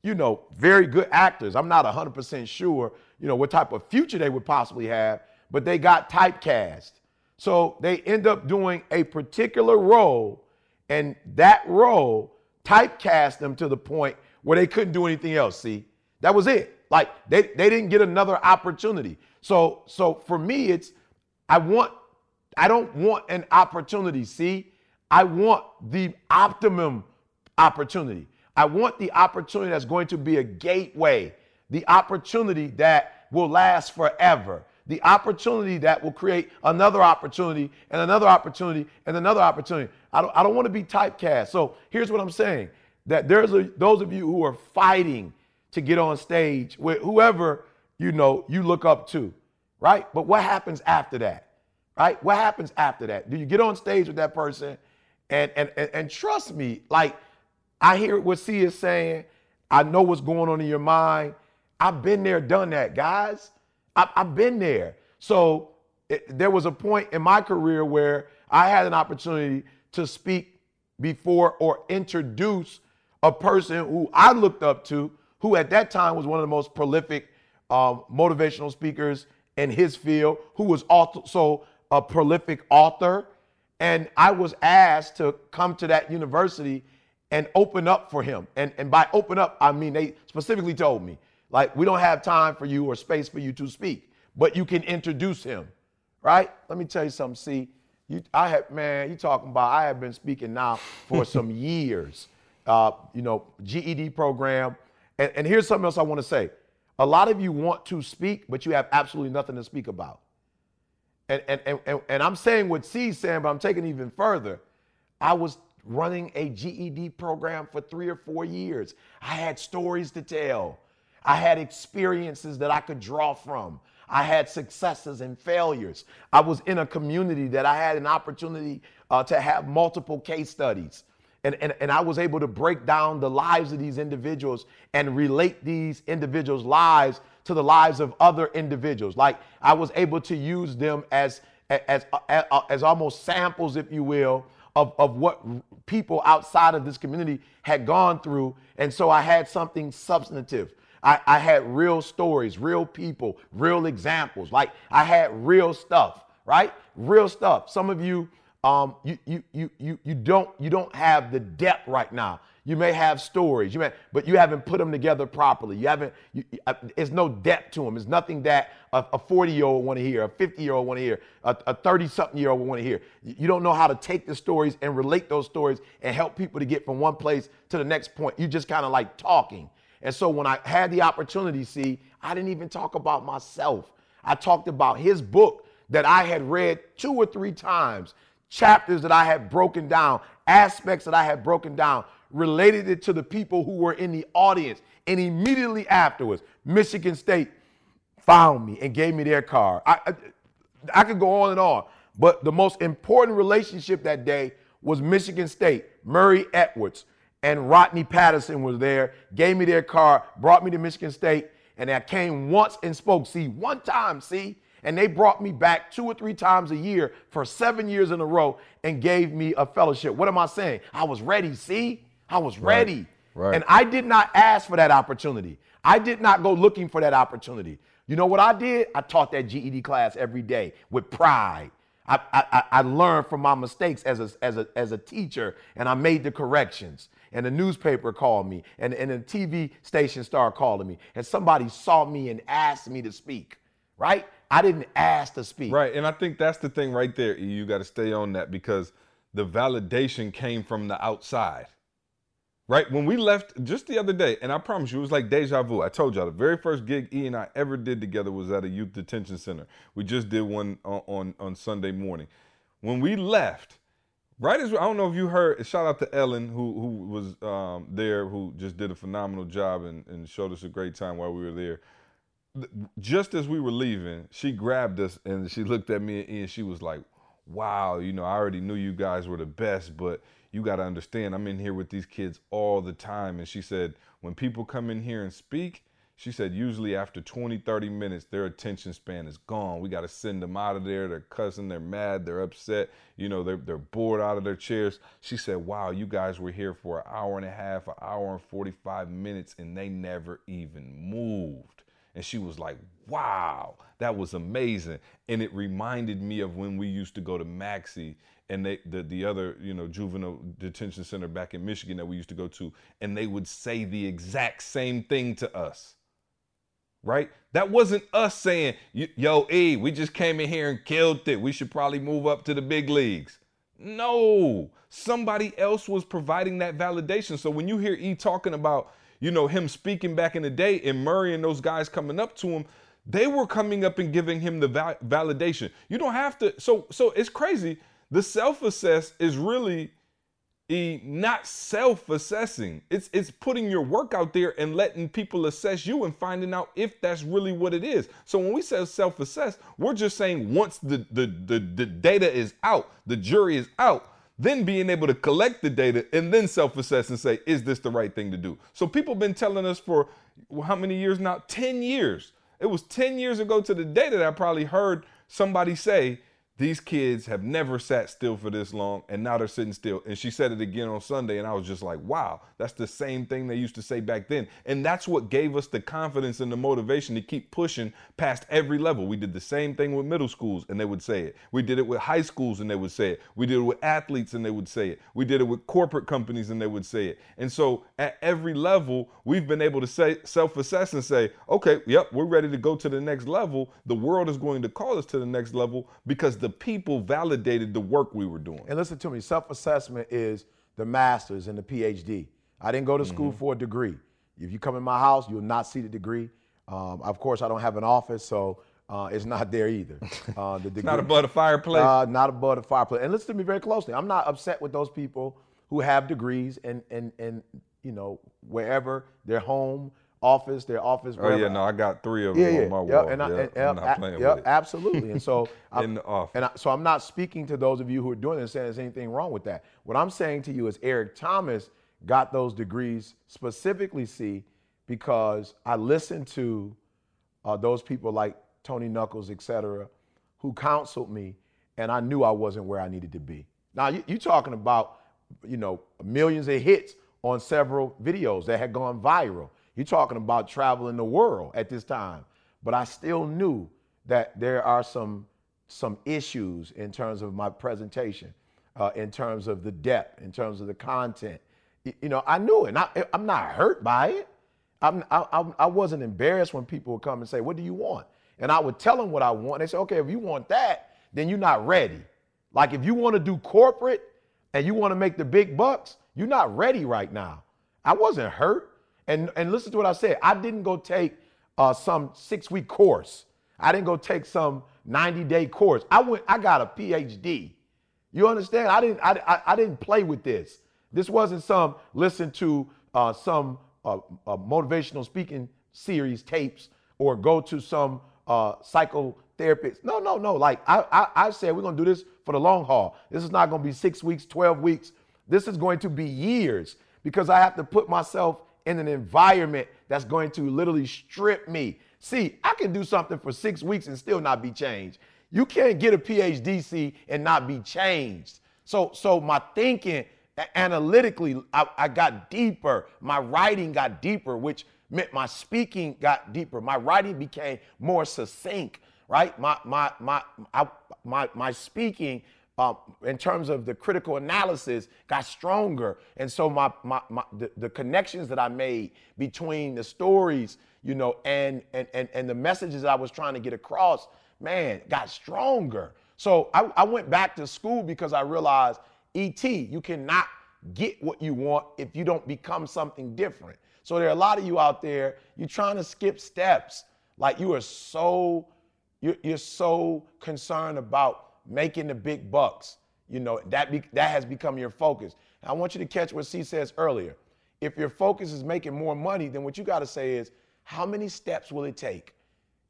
[0.04, 1.56] you know, very good actors.
[1.56, 5.64] I'm not 100% sure you know, what type of future they would possibly have, but
[5.64, 6.92] they got typecast.
[7.38, 10.44] So they end up doing a particular role,
[10.90, 15.58] and that role typecast them to the point where they couldn't do anything else.
[15.58, 15.86] See,
[16.20, 16.78] that was it.
[16.90, 19.18] Like they, they didn't get another opportunity.
[19.40, 20.92] So so for me, it's
[21.48, 21.92] I want
[22.58, 24.24] I don't want an opportunity.
[24.24, 24.72] See,
[25.10, 27.04] I want the optimum
[27.56, 28.26] opportunity.
[28.56, 31.34] I want the opportunity that's going to be a gateway
[31.70, 38.26] the opportunity that will last forever, the opportunity that will create another opportunity and another
[38.26, 39.90] opportunity and another opportunity.
[40.12, 41.48] I don't, I don't want to be typecast.
[41.48, 42.68] So here's what I'm saying
[43.06, 45.32] that there's a, those of you who are fighting
[45.72, 47.64] to get on stage with whoever
[47.98, 49.32] you know you look up to,
[49.80, 50.06] right?
[50.14, 51.48] But what happens after that?
[51.96, 52.22] Right?
[52.22, 53.30] What happens after that?
[53.30, 54.78] Do you get on stage with that person?
[55.30, 57.16] And and and, and trust me, like
[57.80, 59.24] I hear what C is saying.
[59.70, 61.34] I know what's going on in your mind.
[61.80, 63.50] I've been there, done that, guys.
[63.96, 64.96] I, have been there.
[65.18, 65.70] So
[66.08, 70.60] it, there was a point in my career where I had an opportunity to speak
[71.00, 72.80] before or introduce
[73.22, 75.10] a person who I looked up to,
[75.40, 77.28] who at that time was one of the most prolific
[77.70, 83.26] um, motivational speakers in his field, who was also a prolific author.
[83.80, 86.84] And I was asked to come to that university
[87.30, 88.46] and open up for him.
[88.56, 91.18] And, and by open up, I mean they specifically told me,
[91.50, 94.64] like, we don't have time for you or space for you to speak, but you
[94.64, 95.68] can introduce him,
[96.22, 96.50] right?
[96.68, 97.36] Let me tell you something.
[97.36, 97.68] See,
[98.08, 100.76] you, I have, man, you talking about, I have been speaking now
[101.08, 102.28] for some years,
[102.66, 104.76] uh, you know, GED program.
[105.18, 106.50] And, and here's something else I want to say.
[106.98, 110.20] A lot of you want to speak, but you have absolutely nothing to speak about.
[111.28, 114.60] And, and, and, and I'm saying what C's saying, but I'm taking it even further.
[115.20, 118.94] I was running a GED program for three or four years.
[119.20, 120.78] I had stories to tell.
[121.24, 123.80] I had experiences that I could draw from.
[124.08, 126.04] I had successes and failures.
[126.32, 130.50] I was in a community that I had an opportunity uh, to have multiple case
[130.50, 131.04] studies.
[131.42, 135.14] And, and, and I was able to break down the lives of these individuals and
[135.14, 139.16] relate these individuals' lives to the lives of other individuals.
[139.16, 144.02] Like I was able to use them as, as, as, as almost samples, if you
[144.02, 145.40] will, of, of what
[145.86, 148.56] people outside of this community had gone through.
[148.78, 150.72] And so I had something substantive.
[151.02, 154.50] I, I had real stories, real people, real examples.
[154.50, 156.72] Like I had real stuff, right?
[156.96, 157.70] Real stuff.
[157.70, 158.28] Some of you,
[158.64, 162.40] um, you, you, you, you, you don't, you don't have the depth right now.
[162.66, 165.76] You may have stories, you may, but you haven't put them together properly.
[165.76, 166.14] You haven't.
[166.32, 167.98] You, uh, it's no depth to them.
[167.98, 170.98] It's nothing that a 40 year old want to hear, a 50 year old want
[170.98, 173.02] to hear, a 30 something year old want to hear.
[173.22, 176.60] You don't know how to take the stories and relate those stories and help people
[176.60, 178.38] to get from one place to the next point.
[178.38, 179.68] You just kind of like talking.
[180.00, 183.90] And so when I had the opportunity, see, I didn't even talk about myself.
[184.22, 188.14] I talked about his book that I had read two or three times,
[188.48, 193.12] chapters that I had broken down, aspects that I had broken down, related it to
[193.12, 194.82] the people who were in the audience.
[195.06, 197.50] And immediately afterwards, Michigan State
[198.18, 199.82] found me and gave me their car.
[199.86, 200.14] I, I,
[200.92, 201.84] I could go on and on,
[202.18, 207.04] but the most important relationship that day was Michigan State, Murray Edwards
[207.42, 211.90] and Rodney Patterson was there, gave me their car, brought me to Michigan State, and
[211.90, 213.26] I came once and spoke.
[213.26, 217.12] See, one time, see, and they brought me back two or three times a year
[217.28, 220.14] for seven years in a row and gave me a fellowship.
[220.14, 220.80] What am I saying?
[220.94, 222.06] I was ready, see?
[222.34, 223.06] I was ready.
[223.34, 223.54] Right, right.
[223.54, 225.56] And I did not ask for that opportunity.
[225.84, 227.78] I did not go looking for that opportunity.
[228.08, 228.88] You know what I did?
[228.94, 231.70] I taught that GED class every day with pride.
[232.06, 235.88] I, I, I learned from my mistakes as a, as, a, as a teacher and
[235.88, 240.56] I made the corrections and the newspaper called me, and, and a TV station started
[240.56, 243.58] calling me, and somebody saw me and asked me to speak,
[243.98, 244.24] right?
[244.50, 245.72] I didn't ask to speak.
[245.72, 247.36] Right, and I think that's the thing right there.
[247.36, 248.92] You got to stay on that because
[249.34, 251.66] the validation came from the outside.
[252.66, 255.28] Right when we left just the other day, and I promise you, it was like
[255.28, 255.82] deja vu.
[255.82, 258.64] I told y'all the very first gig E and I ever did together was at
[258.64, 259.66] a youth detention center.
[259.94, 262.26] We just did one on on, on Sunday morning.
[262.80, 263.78] When we left,
[264.40, 265.64] Right as I don't know if you heard.
[265.64, 269.84] Shout out to Ellen who who was um, there, who just did a phenomenal job
[269.84, 271.80] and, and showed us a great time while we were there.
[272.98, 276.46] Just as we were leaving, she grabbed us and she looked at me and Ian.
[276.48, 277.00] she was like,
[277.46, 280.20] "Wow, you know, I already knew you guys were the best, but
[280.54, 283.60] you got to understand, I'm in here with these kids all the time." And she
[283.60, 285.84] said, "When people come in here and speak."
[286.16, 289.80] She said usually after 20, 30 minutes, their attention span is gone.
[289.80, 291.08] We got to send them out of there.
[291.08, 292.90] They're cussing, they're mad, they're upset.
[293.16, 295.00] You know, they're, they're bored out of their chairs.
[295.20, 298.32] She said, wow, you guys were here for an hour and a half, an hour
[298.32, 301.82] and 45 minutes, and they never even moved.
[302.14, 305.00] And she was like, wow, that was amazing.
[305.28, 308.16] And it reminded me of when we used to go to Maxey
[308.50, 312.16] and they the, the other you know juvenile detention center back in michigan that we
[312.16, 315.94] used to go to and they would say the exact same thing to us
[317.04, 317.30] right?
[317.52, 321.40] That wasn't us saying, yo, E, we just came in here and killed it.
[321.40, 323.38] We should probably move up to the big leagues.
[323.78, 327.38] No, somebody else was providing that validation.
[327.38, 330.80] So when you hear E talking about, you know, him speaking back in the day
[330.80, 332.64] and Murray and those guys coming up to him,
[333.06, 335.70] they were coming up and giving him the val- validation.
[335.88, 336.58] You don't have to.
[336.60, 337.78] So, so it's crazy.
[338.14, 339.90] The self-assess is really
[340.68, 342.80] e not self-assessing.
[342.88, 346.70] It's it's putting your work out there and letting people assess you and finding out
[346.76, 348.08] if that's really what it is.
[348.24, 352.54] So when we say self-assess, we're just saying once the the the, the data is
[352.62, 357.10] out, the jury is out, then being able to collect the data and then self-assess
[357.10, 358.56] and say, is this the right thing to do?
[358.74, 360.06] So people been telling us for
[360.64, 361.42] how many years now?
[361.48, 362.30] 10 years.
[362.60, 366.20] It was 10 years ago to the day that I probably heard somebody say,
[366.56, 370.02] these kids have never sat still for this long and now they're sitting still.
[370.06, 372.86] And she said it again on sunday and i was just like wow that's the
[372.86, 374.46] same thing they used to say back then.
[374.66, 378.78] And that's what gave us the confidence and the motivation to keep pushing past every
[378.78, 379.06] level.
[379.06, 381.36] We did the same thing with middle schools and they would say it.
[381.52, 383.22] We did it with high schools and they would say it.
[383.34, 385.00] We did it with athletes and they would say it.
[385.14, 387.20] We did it with corporate companies and they would say it.
[387.38, 392.12] And so at every level we've been able to say self-assess and say okay yep
[392.12, 393.70] we're ready to go to the next level.
[393.86, 397.72] The world is going to call us to the next level because the people validated
[397.72, 398.60] the work we were doing.
[398.68, 400.44] And listen to me, self-assessment is
[400.76, 402.26] the master's and the PhD.
[402.60, 403.38] I didn't go to school Mm-hmm.
[403.38, 403.96] for a degree.
[404.38, 406.28] If you come in my house, you'll not see the degree.
[406.68, 409.98] Um, of course, I don't have an office, so uh, it's not there either.
[410.36, 411.82] Uh, the degree, Not above the fireplace.
[411.82, 413.00] uh, not above the fireplace.
[413.02, 413.94] And listen to me very closely.
[413.94, 415.38] I'm not upset with those people
[415.70, 417.42] who have degrees and and and
[417.82, 419.90] you know wherever their home,
[420.24, 421.16] office, their office.
[421.20, 423.08] oh yeah, no, I got three of them yeah, on my yep, wall.
[423.12, 424.48] and I, Yeah, and, I'm not playing yep, with it.
[424.48, 425.10] absolutely.
[425.10, 426.32] And so, I'm- In the office.
[426.34, 428.50] and I, so I'm not speaking to those of you who are doing this and
[428.52, 429.64] saying there's anything wrong with that.
[429.84, 431.68] What I'm saying to you is Eric Thomas
[432.06, 434.44] got those degrees specifically, see,
[434.86, 436.74] because I listened to
[437.44, 439.86] uh, those people like Tony Knuckles, et cetera,
[440.38, 441.34] who counseled me,
[441.76, 443.46] and I knew I wasn't where I needed to be.
[443.74, 445.00] Now, you, you're talking about,
[445.46, 449.50] you know, millions of hits on several videos that had gone viral.
[449.76, 452.24] You're talking about traveling the world at this time.
[452.62, 453.68] But I still knew
[454.06, 455.26] that there are some
[455.68, 458.32] some issues in terms of my presentation,
[458.76, 461.40] uh, in terms of the depth, in terms of the content.
[462.00, 462.76] You know, I knew it.
[462.76, 464.28] I, I'm not hurt by it.
[464.80, 468.06] I'm, I, I wasn't embarrassed when people would come and say, "What do you want?"
[468.38, 469.60] And I would tell them what I want.
[469.60, 472.00] They say, "Okay, if you want that, then you're not ready.
[472.52, 474.02] Like if you want to do corporate
[474.52, 477.42] and you want to make the big bucks, you're not ready right now."
[477.84, 478.73] I wasn't hurt.
[479.06, 480.18] And and listen to what I said.
[480.22, 481.14] I didn't go take
[481.58, 483.26] uh, some six week course.
[483.58, 485.84] I didn't go take some 90 day course.
[485.90, 486.24] I went.
[486.26, 487.52] I got a PhD.
[488.12, 488.68] You understand?
[488.68, 489.00] I didn't.
[489.00, 490.60] I, I, I didn't play with this.
[490.92, 497.40] This wasn't some listen to uh, some uh, uh, motivational speaking series tapes or go
[497.40, 499.78] to some uh, psychotherapist.
[499.82, 500.34] No, no, no.
[500.34, 502.96] Like I, I, I said, we're gonna do this for the long haul.
[503.10, 504.92] This is not gonna be six weeks, twelve weeks.
[505.28, 509.68] This is going to be years because I have to put myself in an environment
[509.88, 511.78] that's going to literally strip me.
[511.98, 514.98] See, I can do something for six weeks and still not be changed.
[515.30, 518.40] You can't get a PhD, and not be changed.
[518.64, 520.04] So, so my thinking
[520.54, 522.86] analytically, I, I got deeper.
[523.00, 526.60] My writing got deeper, which meant my speaking got deeper.
[526.60, 529.38] My writing became more succinct, right?
[529.38, 530.22] My my my
[530.52, 530.68] I,
[531.04, 532.22] my my speaking
[532.56, 535.98] um, in terms of the critical analysis got stronger.
[536.16, 540.94] And so my, my, my the, the connections that i made between the stories you
[540.94, 544.08] know and, and and and the messages i was trying to get across
[544.40, 545.94] man got stronger.
[546.16, 548.80] So i, I went back to school because i realized
[549.14, 550.26] et you cannot
[550.74, 553.58] get what you want if you don't become something different.
[553.82, 556.84] So there are a lot of you out there you're trying to skip steps.
[557.18, 558.46] Like you are so
[559.00, 562.78] you're, you're so concerned about making the big bucks.
[563.08, 565.14] You know, that be, that has become your focus.
[565.42, 567.16] And I want you to catch what C says earlier.
[567.60, 570.30] If your focus is making more money, then what you got to say is,
[570.64, 572.14] how many steps will it take?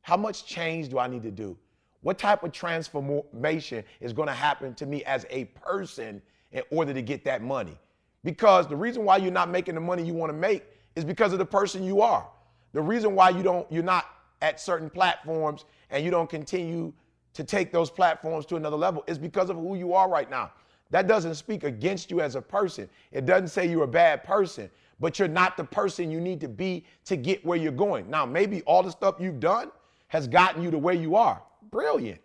[0.02, 1.56] How much change do I need to do?
[2.02, 6.20] What type of transformation is going to happen to me as a person
[6.52, 7.78] in order to get that money?
[8.24, 10.64] Because the reason why you're not making the money you want to make
[10.96, 12.28] is because of the person you are.
[12.72, 14.06] The reason why you don't you're not
[14.42, 16.92] at certain platforms and you don't continue
[17.35, 20.53] to take those platforms to another level is because of who you are right now.
[20.90, 22.88] That doesn't speak against you as a person.
[23.12, 24.70] It doesn't say you're a bad person,
[25.01, 28.09] but you're not the person you need to be to get where you're going.
[28.09, 29.70] Now, maybe all the stuff you've done
[30.09, 31.42] has gotten you to where you are.
[31.70, 32.20] Brilliant.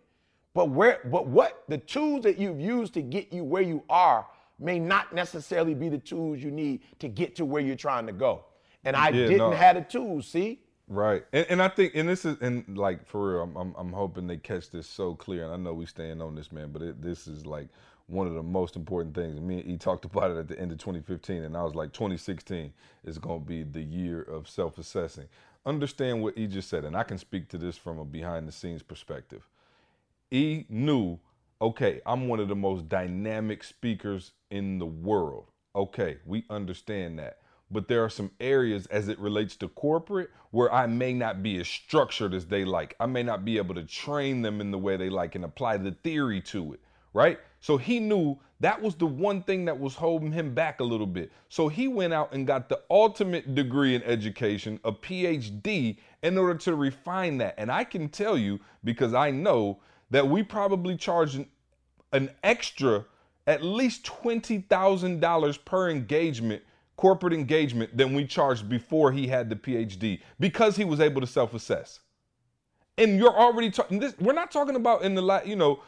[0.53, 4.27] But where but what the tools that you've used to get you where you are
[4.59, 8.11] may not necessarily be the tools you need to get to where you're trying to
[8.13, 8.43] go.
[8.83, 9.51] And I Yeah, didn't no.
[9.51, 10.59] have the tools, see?
[10.89, 13.93] Right, and, and I think, and this is, and like for real, I'm, I'm, I'm
[13.93, 15.45] hoping they catch this so clear.
[15.45, 17.69] And I know we staying on this, man, but it, this is like
[18.07, 19.37] one of the most important things.
[19.37, 21.75] And me and E talked about it at the end of 2015, and I was
[21.75, 22.73] like, 2016
[23.05, 25.27] is going to be the year of self-assessing.
[25.65, 29.47] Understand what E just said, and I can speak to this from a behind-the-scenes perspective.
[30.31, 31.19] E knew,
[31.61, 35.47] okay, I'm one of the most dynamic speakers in the world.
[35.75, 37.38] Okay, we understand that.
[37.71, 41.59] But there are some areas as it relates to corporate where I may not be
[41.59, 42.95] as structured as they like.
[42.99, 45.77] I may not be able to train them in the way they like and apply
[45.77, 46.79] the theory to it,
[47.13, 47.39] right?
[47.59, 51.07] So he knew that was the one thing that was holding him back a little
[51.07, 51.31] bit.
[51.49, 56.57] So he went out and got the ultimate degree in education, a PhD, in order
[56.59, 57.55] to refine that.
[57.57, 59.79] And I can tell you, because I know
[60.09, 61.47] that we probably charge an
[62.11, 63.05] an extra
[63.47, 66.61] at least $20,000 per engagement,
[66.99, 71.27] corporate engagement, than we charged before he had the PhD because he was able to
[71.27, 72.01] self assess.
[72.97, 75.81] And you're already talking this, we're not talking about in the last, you know,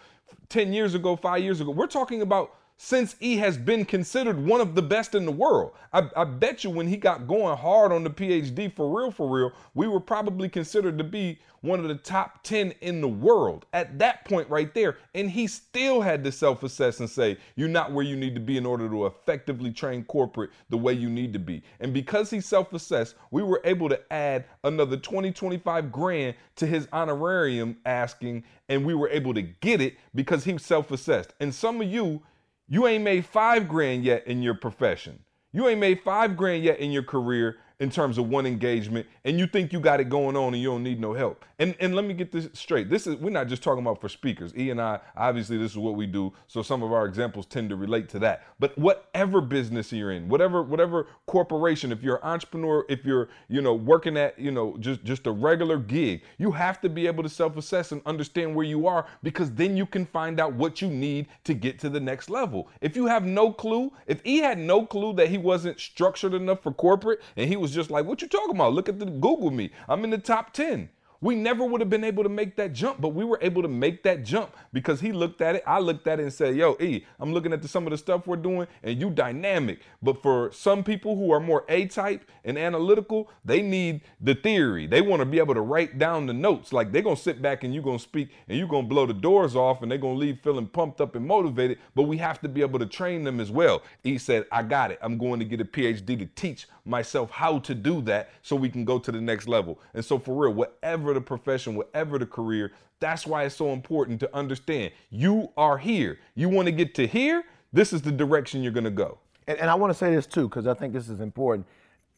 [0.47, 1.71] 10 years ago, five years ago.
[1.71, 5.71] We're talking about since he has been considered one of the best in the world.
[5.93, 9.29] I, I, bet you when he got going hard on the PhD for real, for
[9.29, 13.67] real, we were probably considered to be one of the top 10 in the world
[13.71, 14.97] at that point right there.
[15.13, 18.41] And he still had to self assess and say, You're not where you need to
[18.41, 21.61] be in order to effectively train corporate the way you need to be.
[21.81, 26.65] And because he self assessed, we were able to add another 20, 25 grand to
[26.65, 31.35] his honorarium asking, and we were able to get it because he self assessed.
[31.39, 32.23] And some of you,
[32.71, 35.19] you ain't made five grand yet in your profession.
[35.51, 39.39] You ain't made five grand yet in your career, in terms of one engagement and
[39.39, 41.43] you think you got it going on and you don't need no help.
[41.57, 42.89] And and let me get this straight.
[42.91, 44.55] This is we're not just talking about for speakers.
[44.55, 46.31] E and I, obviously this is what we do.
[46.47, 48.43] So some of our examples tend to relate to that.
[48.59, 53.61] But whatever business you're in, whatever whatever corporation, if you're an entrepreneur, if you're, you
[53.61, 57.23] know, working at, you know, just just a regular gig, you have to be able
[57.23, 60.87] to self-assess and understand where you are because then you can find out what you
[60.87, 62.69] need to get to the next level.
[62.79, 66.61] If you have no clue, if he had no clue that he wasn't structured enough
[66.61, 68.73] for corporate and he was was just like, what you talking about?
[68.73, 69.71] Look at the Google me.
[69.87, 70.89] I'm in the top 10.
[71.21, 73.67] We never would have been able to make that jump, but we were able to
[73.67, 75.63] make that jump because he looked at it.
[75.67, 77.97] I looked at it and said, Yo, E, I'm looking at the, some of the
[77.97, 79.81] stuff we're doing, and you dynamic.
[80.01, 84.87] But for some people who are more A type and analytical, they need the theory.
[84.87, 86.73] They want to be able to write down the notes.
[86.73, 88.89] Like they're going to sit back and you're going to speak and you're going to
[88.89, 91.77] blow the doors off and they're going to leave feeling pumped up and motivated.
[91.93, 93.83] But we have to be able to train them as well.
[94.03, 94.97] E said, I got it.
[95.03, 98.69] I'm going to get a PhD to teach myself how to do that so we
[98.69, 99.79] can go to the next level.
[99.93, 104.19] And so, for real, whatever the profession, whatever the career, that's why it's so important
[104.21, 106.19] to understand you are here.
[106.35, 109.17] You want to get to here, this is the direction you're going to go.
[109.47, 111.65] And, and I want to say this too, because I think this is important.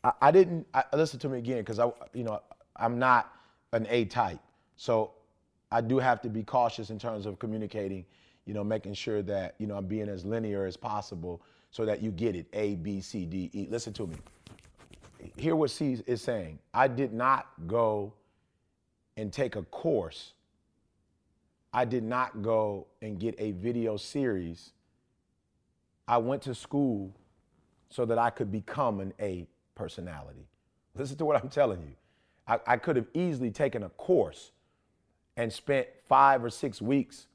[0.03, 2.41] I, I didn't I, listen to me again because I, you know,
[2.75, 3.33] I'm not
[3.71, 4.39] an A type,
[4.75, 5.11] so
[5.71, 8.05] I do have to be cautious in terms of communicating.
[8.45, 11.41] You know, making sure that you know I'm being as linear as possible
[11.73, 13.67] so that you get it A, B, C, D, E.
[13.69, 14.15] Listen to me
[15.37, 16.59] hear what C is saying.
[16.73, 18.13] I did not go
[19.17, 20.33] and take a course.
[21.73, 24.71] I did not go and get a video series.
[26.07, 27.13] I went to school
[27.89, 30.47] so that I could become an A personality.
[30.95, 31.95] Listen to what I'm telling you.
[32.47, 34.51] I, I could have easily taken a course
[35.37, 37.27] and spent five or six weeks,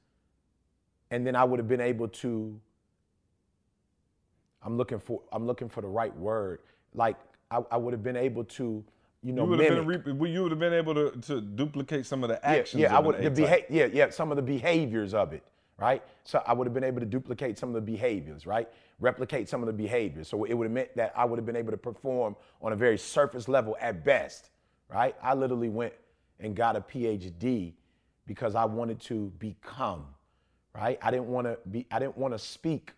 [1.11, 2.61] and then I would have been able to.
[4.69, 6.61] I'm looking for I'm looking for the right word.
[6.93, 7.17] Like
[7.51, 8.85] I, I would have been able to,
[9.23, 12.23] you know, you would have been, you would have been able to, to duplicate some
[12.23, 12.83] of the actions.
[12.83, 13.23] Yeah, yeah I would.
[13.23, 15.43] The beha- yeah, yeah, some of the behaviors of it,
[15.79, 16.03] right?
[16.25, 18.69] So I would have been able to duplicate some of the behaviors, right?
[19.01, 20.29] Replicate some of the behaviors.
[20.29, 22.77] So it would have meant that I would have been able to perform on a
[22.77, 24.51] very surface level at best,
[24.91, 25.17] right?
[25.23, 25.95] I literally went
[26.41, 27.73] and got a PhD
[28.27, 30.05] because I wanted to become,
[30.75, 30.99] right?
[31.01, 31.87] I didn't want to be.
[31.91, 32.93] I didn't want to speak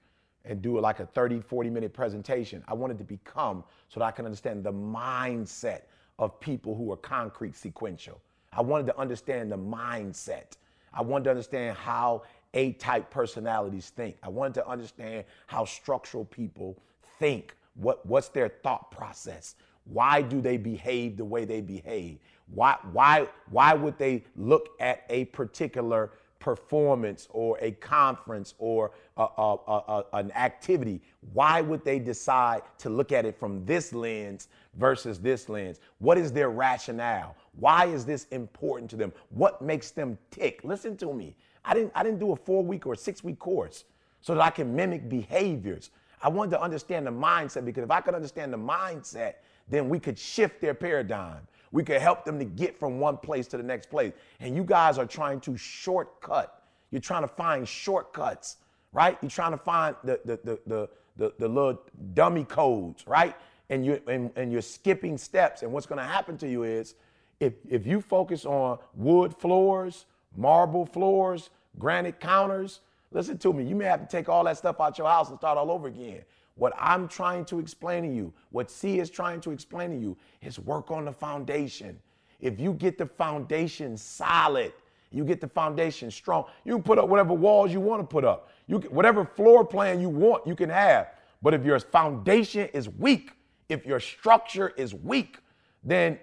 [0.45, 2.63] and do like a 30, 40 minute presentation.
[2.69, 5.83] I wanted to become so that I can understand the mindset
[6.19, 8.21] of people who are concrete sequential.
[8.53, 10.57] I wanted to understand the mindset.
[10.93, 12.23] I wanted to understand how
[12.55, 14.17] A type personalities think.
[14.23, 16.77] I wanted to understand how structural people
[17.19, 17.55] think.
[17.75, 19.55] What, what's their thought process?
[19.85, 22.19] Why do they behave the way they behave?
[22.53, 26.11] Why, why, why would they look at a particular
[26.41, 31.01] performance or a conference or a, a, a, an activity,
[31.33, 35.79] why would they decide to look at it from this lens versus this lens?
[35.99, 37.37] What is their rationale?
[37.53, 39.13] Why is this important to them?
[39.29, 40.61] What makes them tick?
[40.65, 41.37] Listen to me.
[41.65, 43.85] I didn't, I didn't do a four week or six week course
[44.23, 45.91] so that I can mimic behaviors.
[46.23, 49.35] I wanted to understand the mindset because if I could understand the mindset,
[49.69, 51.47] then we could shift their paradigm.
[51.73, 54.13] We could help them to get from one place to the next place.
[54.41, 56.63] And you guys are trying to shortcut.
[56.91, 58.57] You're trying to find shortcuts,
[58.93, 59.17] right?
[59.23, 61.81] You're trying to find the the the the, the, the little
[62.15, 63.37] dummy codes, right?
[63.69, 65.63] And you and, and you're skipping steps.
[65.63, 66.95] And what's going to happen to you is
[67.39, 70.07] if if you focus on wood floors,
[70.37, 72.81] marble floors, granite counters,
[73.13, 75.39] listen to me, you may have to take all that stuff out your house and
[75.39, 76.23] start all over again.
[76.61, 80.15] What I'm trying to explain to you, what C is trying to explain to you,
[80.43, 81.99] is work on the foundation.
[82.39, 84.75] If you get the foundation solid,
[85.11, 88.27] you get the foundation strong, you can put up whatever walls you want to put
[88.27, 88.51] up.
[88.67, 91.09] You can, whatever floor plan you want, you can have.
[91.41, 93.33] But if your foundation is weak,
[93.71, 95.39] if your structure is weak,
[95.83, 96.19] then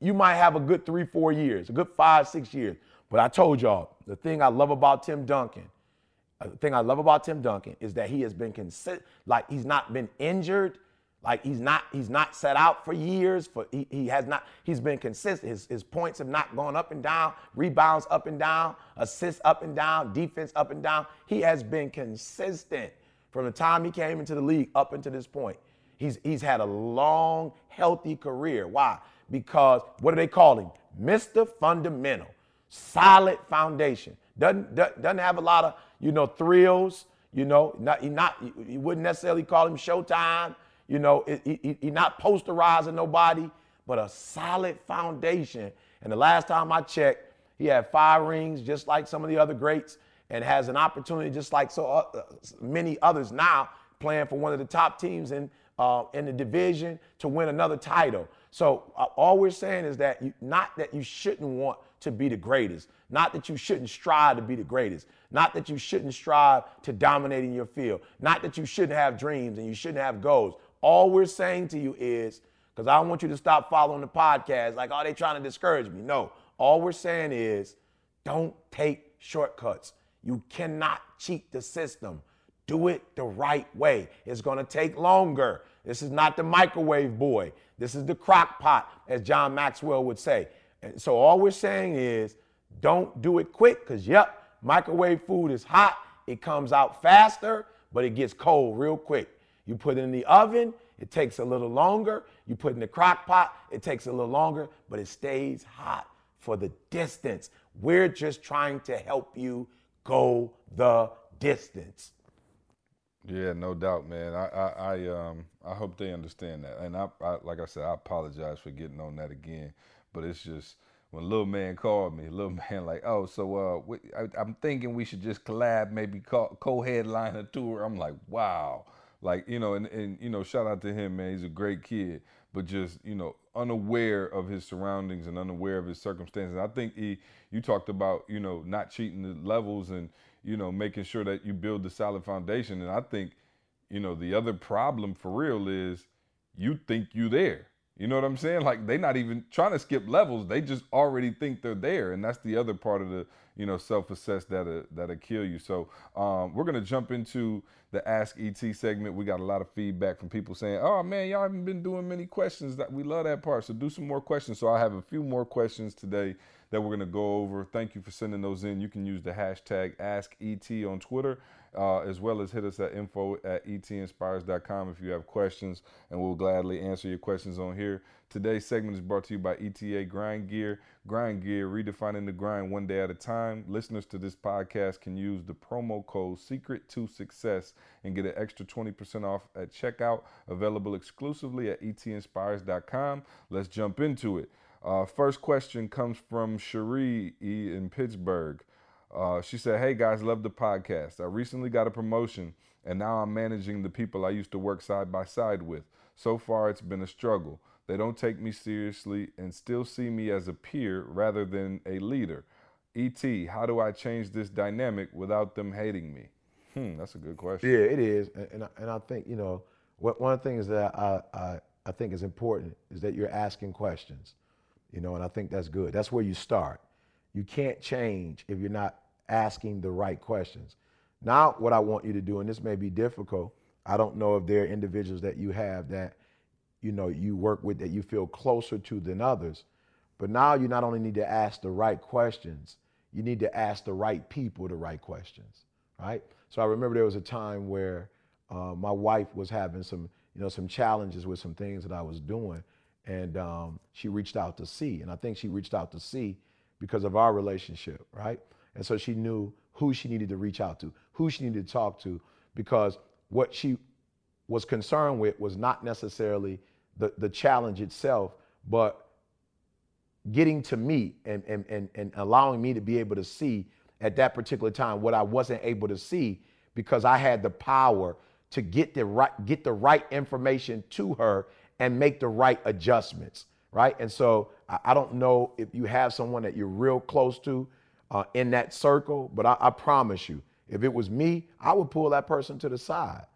[0.00, 2.76] you might have a good three, four years, a good five, six years.
[3.10, 5.64] But I told y'all, the thing I love about Tim Duncan,
[6.60, 9.02] Thing I love about Tim Duncan is that he has been consistent.
[9.26, 10.78] Like he's not been injured.
[11.24, 13.46] Like he's not he's not set out for years.
[13.46, 15.50] For he, he has not he's been consistent.
[15.50, 19.62] His, his points have not gone up and down, rebounds up and down, assists up
[19.62, 21.06] and down, defense up and down.
[21.26, 22.92] He has been consistent
[23.30, 25.56] from the time he came into the league up until this point.
[25.96, 28.68] He's he's had a long, healthy career.
[28.68, 28.98] Why?
[29.30, 30.70] Because what do they call him?
[31.02, 31.48] Mr.
[31.58, 32.28] Fundamental,
[32.68, 34.16] solid foundation.
[34.38, 37.06] Doesn't doesn't have a lot of you know thrills.
[37.32, 38.36] You know, not he not
[38.66, 40.54] you wouldn't necessarily call him Showtime.
[40.88, 43.50] You know, he, he, he not posterizing nobody,
[43.86, 45.72] but a solid foundation.
[46.02, 49.36] And the last time I checked, he had five rings, just like some of the
[49.36, 49.98] other greats,
[50.30, 52.22] and has an opportunity, just like so uh,
[52.60, 53.68] many others now,
[53.98, 57.76] playing for one of the top teams in uh, in the division to win another
[57.76, 58.26] title.
[58.50, 62.28] So uh, all we're saying is that you, not that you shouldn't want to be
[62.28, 66.14] the greatest, not that you shouldn't strive to be the greatest, not that you shouldn't
[66.14, 69.98] strive to dominate in your field, not that you shouldn't have dreams and you shouldn't
[69.98, 70.54] have goals.
[70.82, 72.42] All we're saying to you is,
[72.74, 75.42] because I don't want you to stop following the podcast like, oh, they trying to
[75.42, 76.02] discourage me.
[76.02, 77.76] No, all we're saying is
[78.24, 79.94] don't take shortcuts.
[80.22, 82.20] You cannot cheat the system.
[82.66, 84.08] Do it the right way.
[84.26, 85.62] It's going to take longer.
[85.84, 87.52] This is not the microwave boy.
[87.78, 90.48] This is the crock pot, as John Maxwell would say.
[90.82, 92.36] And so all we're saying is
[92.80, 95.98] don't do it quick because, yep, microwave food is hot.
[96.26, 99.28] It comes out faster, but it gets cold real quick.
[99.66, 102.24] You put it in the oven, it takes a little longer.
[102.46, 105.64] You put it in the crock pot, it takes a little longer, but it stays
[105.64, 106.08] hot
[106.38, 107.50] for the distance.
[107.80, 109.66] We're just trying to help you
[110.04, 111.10] go the
[111.40, 112.12] distance.
[113.28, 114.34] Yeah, no doubt, man.
[114.34, 116.78] I, I, I, um, I hope they understand that.
[116.78, 119.72] And I, I, like I said, I apologize for getting on that again.
[120.16, 120.76] But it's just
[121.10, 124.94] when little man called me, little man like, oh, so uh, we, I, am thinking
[124.94, 127.84] we should just collab, maybe co- co-headline a tour.
[127.84, 128.86] I'm like, wow,
[129.20, 131.32] like you know, and and you know, shout out to him, man.
[131.32, 132.22] He's a great kid,
[132.54, 136.56] but just you know, unaware of his surroundings and unaware of his circumstances.
[136.56, 137.18] I think he,
[137.50, 140.08] you talked about, you know, not cheating the levels and
[140.44, 142.80] you know, making sure that you build the solid foundation.
[142.80, 143.32] And I think,
[143.90, 146.06] you know, the other problem for real is
[146.56, 147.66] you think you there.
[147.98, 148.62] You know what I'm saying?
[148.62, 150.46] Like they're not even trying to skip levels.
[150.46, 153.26] They just already think they're there, and that's the other part of the
[153.56, 155.58] you know self-assess that uh, that'll kill you.
[155.58, 159.14] So um, we're gonna jump into the Ask ET segment.
[159.14, 162.08] We got a lot of feedback from people saying, "Oh man, y'all haven't been doing
[162.08, 162.76] many questions.
[162.76, 163.64] That we love that part.
[163.64, 166.36] So do some more questions." So I have a few more questions today
[166.70, 167.64] that we're to go over.
[167.64, 168.80] Thank you for sending those in.
[168.80, 171.38] You can use the hashtag Ask ET on Twitter,
[171.76, 176.20] uh, as well as hit us at info at etinspires.com if you have questions, and
[176.20, 178.02] we'll gladly answer your questions on here.
[178.28, 180.80] Today's segment is brought to you by ETA Grind Gear.
[181.06, 183.64] Grind Gear, redefining the grind one day at a time.
[183.68, 187.72] Listeners to this podcast can use the promo code Secret to Success
[188.02, 193.22] and get an extra 20% off at checkout, available exclusively at etinspires.com.
[193.48, 194.50] Let's jump into it.
[194.84, 198.60] Uh, first question comes from Cherie in Pittsburgh.
[199.14, 201.20] Uh, she said, Hey guys, love the podcast.
[201.20, 202.54] I recently got a promotion
[202.84, 205.84] and now I'm managing the people I used to work side by side with.
[206.14, 207.60] So far, it's been a struggle.
[207.86, 211.98] They don't take me seriously and still see me as a peer rather than a
[211.98, 212.44] leader.
[212.94, 216.28] ET, how do I change this dynamic without them hating me?
[216.74, 217.70] Hmm, that's a good question.
[217.70, 218.30] Yeah, it is.
[218.34, 219.62] And, and, I, and I think, you know,
[219.98, 223.30] what, one of the things that I, I, I think is important is that you're
[223.30, 224.34] asking questions
[224.96, 225.92] you know, and I think that's good.
[225.92, 226.80] That's where you start.
[227.34, 228.96] You can't change if you're not
[229.28, 230.76] asking the right questions.
[231.22, 233.52] Now, what I want you to do, and this may be difficult,
[233.84, 236.14] I don't know if there are individuals that you have that,
[236.86, 239.64] you know, you work with that you feel closer to than others.
[240.18, 242.76] But now you not only need to ask the right questions,
[243.12, 245.64] you need to ask the right people the right questions,
[246.00, 246.22] right?
[246.48, 248.08] So I remember there was a time where
[248.50, 252.02] uh, my wife was having some, you know, some challenges with some things that I
[252.02, 252.62] was doing,
[253.06, 255.00] and um, she reached out to C.
[255.02, 256.36] And I think she reached out to C
[256.78, 258.38] because of our relationship, right?
[258.76, 261.72] And so she knew who she needed to reach out to, who she needed to
[261.72, 262.20] talk to,
[262.54, 263.76] because what she
[264.48, 266.60] was concerned with was not necessarily
[266.96, 268.32] the, the challenge itself,
[268.68, 269.06] but
[270.32, 273.66] getting to me and, and, and, and allowing me to be able to see
[274.00, 276.40] at that particular time what I wasn't able to see
[276.74, 278.16] because I had the power
[278.50, 281.46] to get the right get the right information to her
[281.78, 283.96] and make the right adjustments, right?
[283.98, 287.66] And so I, I don't know if you have someone that you're real close to
[288.10, 291.90] uh, in that circle, but I, I promise you, if it was me, I would
[291.90, 293.26] pull that person to the side,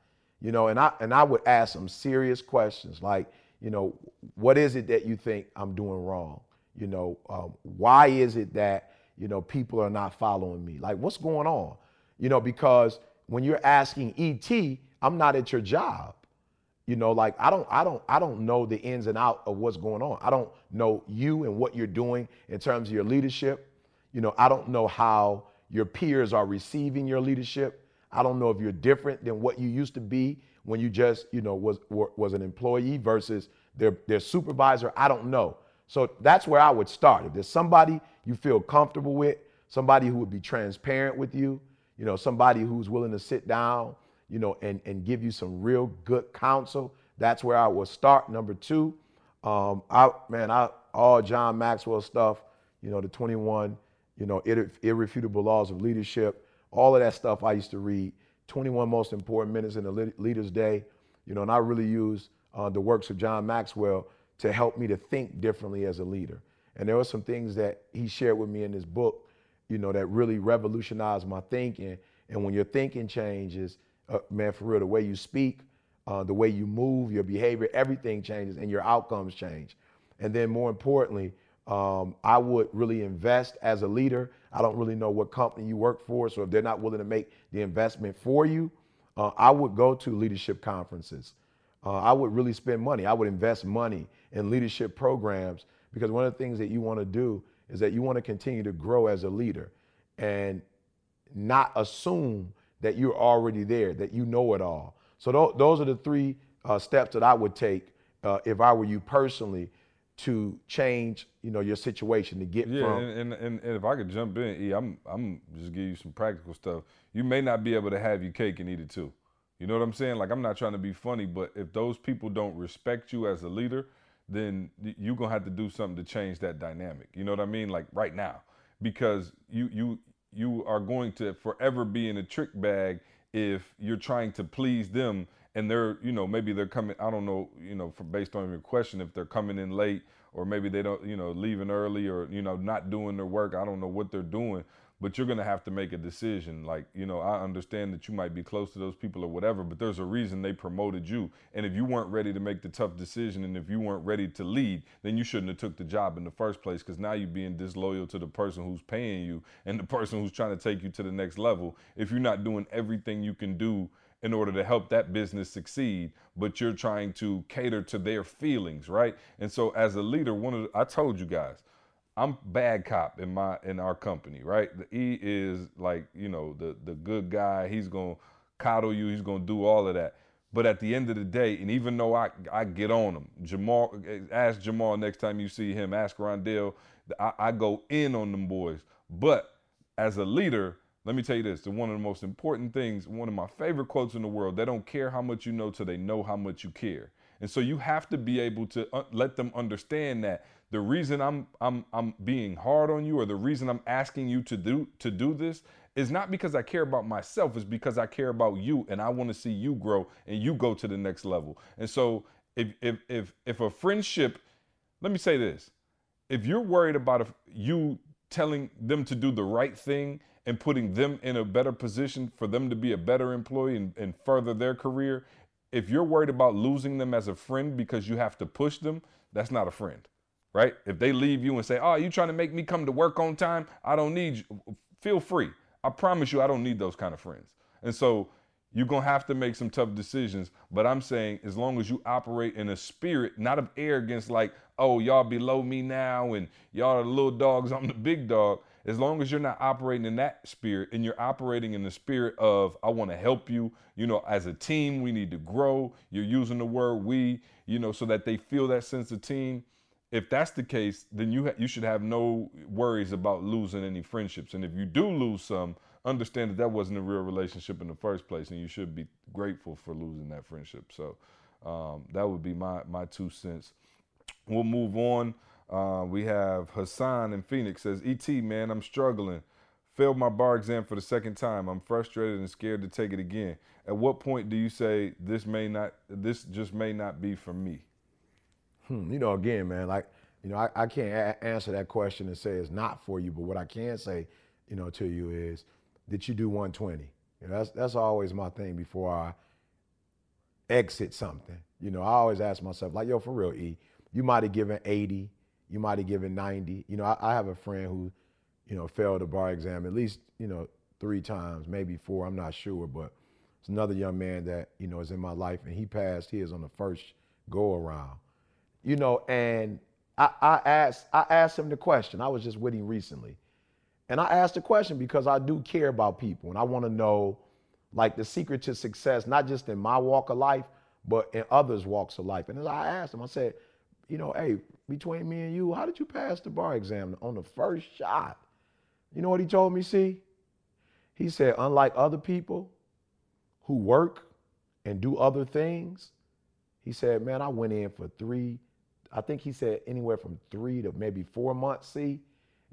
[0.40, 3.30] you know, and I and I would ask some serious questions like,
[3.60, 3.94] you know,
[4.34, 6.40] what is it that you think I'm doing wrong?
[6.76, 10.78] You know, um, why is it that you know people are not following me?
[10.78, 11.76] Like, what's going on?
[12.18, 16.14] You know, because when you're asking ET, I'm not at your job.
[16.86, 19.58] You know, like I don't, I don't, I don't know the ins and out of
[19.58, 20.18] what's going on.
[20.20, 23.70] I don't know you and what you're doing in terms of your leadership.
[24.12, 27.86] You know, I don't know how your peers are receiving your leadership.
[28.10, 31.26] I don't know if you're different than what you used to be when you just,
[31.32, 34.92] you know, was was an employee versus their their supervisor.
[34.96, 35.56] I don't know.
[35.86, 37.26] So that's where I would start.
[37.26, 39.38] If there's somebody you feel comfortable with,
[39.68, 41.60] somebody who would be transparent with you,
[41.98, 43.94] you know, somebody who's willing to sit down,
[44.28, 48.28] you know, and, and give you some real good counsel, that's where I would start.
[48.30, 48.94] Number two,
[49.42, 52.42] um, I man, I all John Maxwell stuff,
[52.82, 53.76] you know, the 21,
[54.18, 54.42] you know,
[54.82, 58.12] irrefutable laws of leadership, all of that stuff I used to read.
[58.50, 60.84] 21 most important minutes in the leader's day,
[61.24, 64.88] you know, and I really use uh, the works of John Maxwell to help me
[64.88, 66.42] to think differently as a leader.
[66.76, 69.28] And there were some things that he shared with me in this book,
[69.68, 71.96] you know, that really revolutionized my thinking.
[72.28, 73.78] And when your thinking changes,
[74.08, 75.60] uh, man, for real, the way you speak,
[76.08, 79.76] uh, the way you move, your behavior, everything changes and your outcomes change.
[80.18, 81.32] And then more importantly,
[81.68, 84.32] um, I would really invest as a leader.
[84.52, 87.04] I don't really know what company you work for, so if they're not willing to
[87.04, 88.70] make the investment for you,
[89.16, 91.34] uh, I would go to leadership conferences.
[91.84, 93.06] Uh, I would really spend money.
[93.06, 96.98] I would invest money in leadership programs because one of the things that you want
[96.98, 99.70] to do is that you want to continue to grow as a leader
[100.18, 100.60] and
[101.34, 104.96] not assume that you're already there, that you know it all.
[105.18, 107.88] So th- those are the three uh, steps that I would take
[108.24, 109.70] uh, if I were you personally
[110.20, 113.02] to change, you know, your situation to get yeah, from.
[113.02, 115.96] and, and, and, and if I could jump in, E, I'm I'm just give you
[115.96, 116.82] some practical stuff.
[117.12, 119.12] You may not be able to have your cake and eat it too.
[119.58, 120.16] You know what I'm saying?
[120.16, 123.42] Like I'm not trying to be funny, but if those people don't respect you as
[123.42, 123.88] a leader,
[124.28, 127.08] then you're gonna have to do something to change that dynamic.
[127.14, 127.68] You know what I mean?
[127.68, 128.42] Like right now,
[128.82, 129.98] because you you
[130.32, 133.00] you are going to forever be in a trick bag
[133.32, 137.24] if you're trying to please them and they're you know maybe they're coming i don't
[137.24, 140.82] know you know based on your question if they're coming in late or maybe they
[140.82, 143.88] don't you know leaving early or you know not doing their work i don't know
[143.88, 144.64] what they're doing
[145.00, 146.64] but you're going to have to make a decision.
[146.64, 149.64] Like you know i understand that you might be close to those people or whatever
[149.64, 151.30] but there's a reason they promoted you.
[151.54, 154.28] And if you weren't ready to make the tough decision and if you weren't ready
[154.28, 157.12] to lead then you shouldn't have took the job in the first place because now
[157.12, 160.62] you're being disloyal to the person who's paying you and the person who's trying to
[160.62, 161.76] take you to the next level.
[161.96, 163.88] If you're not doing everything you can do
[164.22, 168.88] in order to help that business succeed, but you're trying to cater to their feelings,
[168.88, 169.16] right?
[169.38, 171.62] And so as a leader, one of the, I told you guys,
[172.16, 174.68] I'm bad cop in my in our company, right?
[174.76, 177.68] The E is like, you know, the the good guy.
[177.68, 178.16] He's gonna
[178.58, 179.06] coddle you.
[179.06, 180.16] He's gonna do all of that.
[180.52, 183.28] But at the end of the day, and even though I I get on him,
[183.42, 183.94] Jamal,
[184.30, 185.94] ask Jamal next time you see him.
[185.94, 186.74] Ask Rondell.
[187.18, 188.80] I, I go in on them boys.
[189.08, 189.54] But
[189.96, 193.08] as a leader, let me tell you this: the one of the most important things,
[193.08, 194.56] one of my favorite quotes in the world.
[194.56, 197.12] They don't care how much you know till they know how much you care.
[197.40, 201.20] And so you have to be able to uh, let them understand that the reason
[201.20, 204.88] I'm I'm I'm being hard on you or the reason I'm asking you to do
[204.98, 205.62] to do this
[205.96, 209.08] is not because I care about myself, it's because I care about you and I
[209.08, 211.58] want to see you grow and you go to the next level.
[211.78, 212.24] And so
[212.56, 214.38] if if if if a friendship,
[215.00, 215.70] let me say this.
[216.28, 217.98] If you're worried about you
[218.30, 220.20] telling them to do the right thing
[220.50, 223.94] and putting them in a better position for them to be a better employee and,
[223.96, 225.24] and further their career,
[225.72, 229.00] if you're worried about losing them as a friend because you have to push them,
[229.32, 230.06] that's not a friend
[230.52, 230.74] right?
[230.86, 233.20] If they leave you and say, "Oh, you trying to make me come to work
[233.20, 233.66] on time?
[233.84, 235.50] I don't need you." Feel free.
[235.82, 237.54] I promise you, I don't need those kind of friends.
[237.82, 238.28] And so
[238.72, 240.50] you're gonna have to make some tough decisions.
[240.70, 244.52] But I'm saying, as long as you operate in a spirit, not of arrogance, like,
[244.78, 248.60] "Oh, y'all below me now, and y'all are the little dogs, I'm the big dog."
[248.86, 252.34] As long as you're not operating in that spirit and you're operating in the spirit
[252.38, 255.94] of, I want to help you, you know, as a team, we need to grow.
[256.10, 259.64] You're using the word we, you know, so that they feel that sense of team
[260.12, 264.02] if that's the case, then you ha- you should have no worries about losing any
[264.02, 264.54] friendships.
[264.54, 267.94] And if you do lose some, understand that that wasn't a real relationship in the
[267.94, 270.92] first place, and you should be grateful for losing that friendship.
[270.92, 271.16] So
[271.64, 273.72] um, that would be my my two cents.
[274.48, 275.34] We'll move on.
[275.70, 279.42] Uh, we have Hassan in Phoenix says, "Et man, I'm struggling.
[279.94, 281.68] Failed my bar exam for the second time.
[281.68, 283.56] I'm frustrated and scared to take it again.
[283.86, 287.52] At what point do you say this may not, this just may not be for
[287.52, 287.84] me?"
[288.88, 290.06] Hmm, you know, again, man, like,
[290.42, 293.30] you know, I, I can't a- answer that question and say it's not for you,
[293.30, 294.26] but what I can say,
[294.68, 295.64] you know, to you is,
[296.08, 297.04] did you do 120?
[297.40, 299.34] You know, that's that's always my thing before I
[300.68, 301.58] exit something.
[301.80, 303.78] You know, I always ask myself, like, yo, for real, E,
[304.12, 305.30] you might have given 80,
[305.70, 306.84] you might have given 90.
[306.88, 308.12] You know, I, I have a friend who,
[308.66, 310.68] you know, failed the bar exam at least, you know,
[311.00, 312.26] three times, maybe four.
[312.26, 313.12] I'm not sure, but
[313.60, 316.52] it's another young man that you know is in my life, and he passed his
[316.52, 317.02] on the first
[317.48, 318.18] go around.
[318.84, 319.78] You know, and
[320.16, 322.20] I, I asked I asked him the question.
[322.20, 323.36] I was just with him recently,
[324.08, 326.90] and I asked the question because I do care about people, and I want to
[326.90, 327.38] know,
[327.92, 330.64] like the secret to success, not just in my walk of life,
[331.06, 332.48] but in others' walks of life.
[332.48, 333.54] And as I asked him, I said,
[334.10, 334.56] you know, hey,
[334.88, 338.38] between me and you, how did you pass the bar exam on the first shot?
[339.14, 340.20] You know what he told me, see?
[341.14, 342.70] He said, unlike other people
[343.62, 344.26] who work
[344.84, 346.10] and do other things,
[346.82, 348.58] he said, man, I went in for three,
[349.12, 352.20] I think he said anywhere from three to maybe four months, see?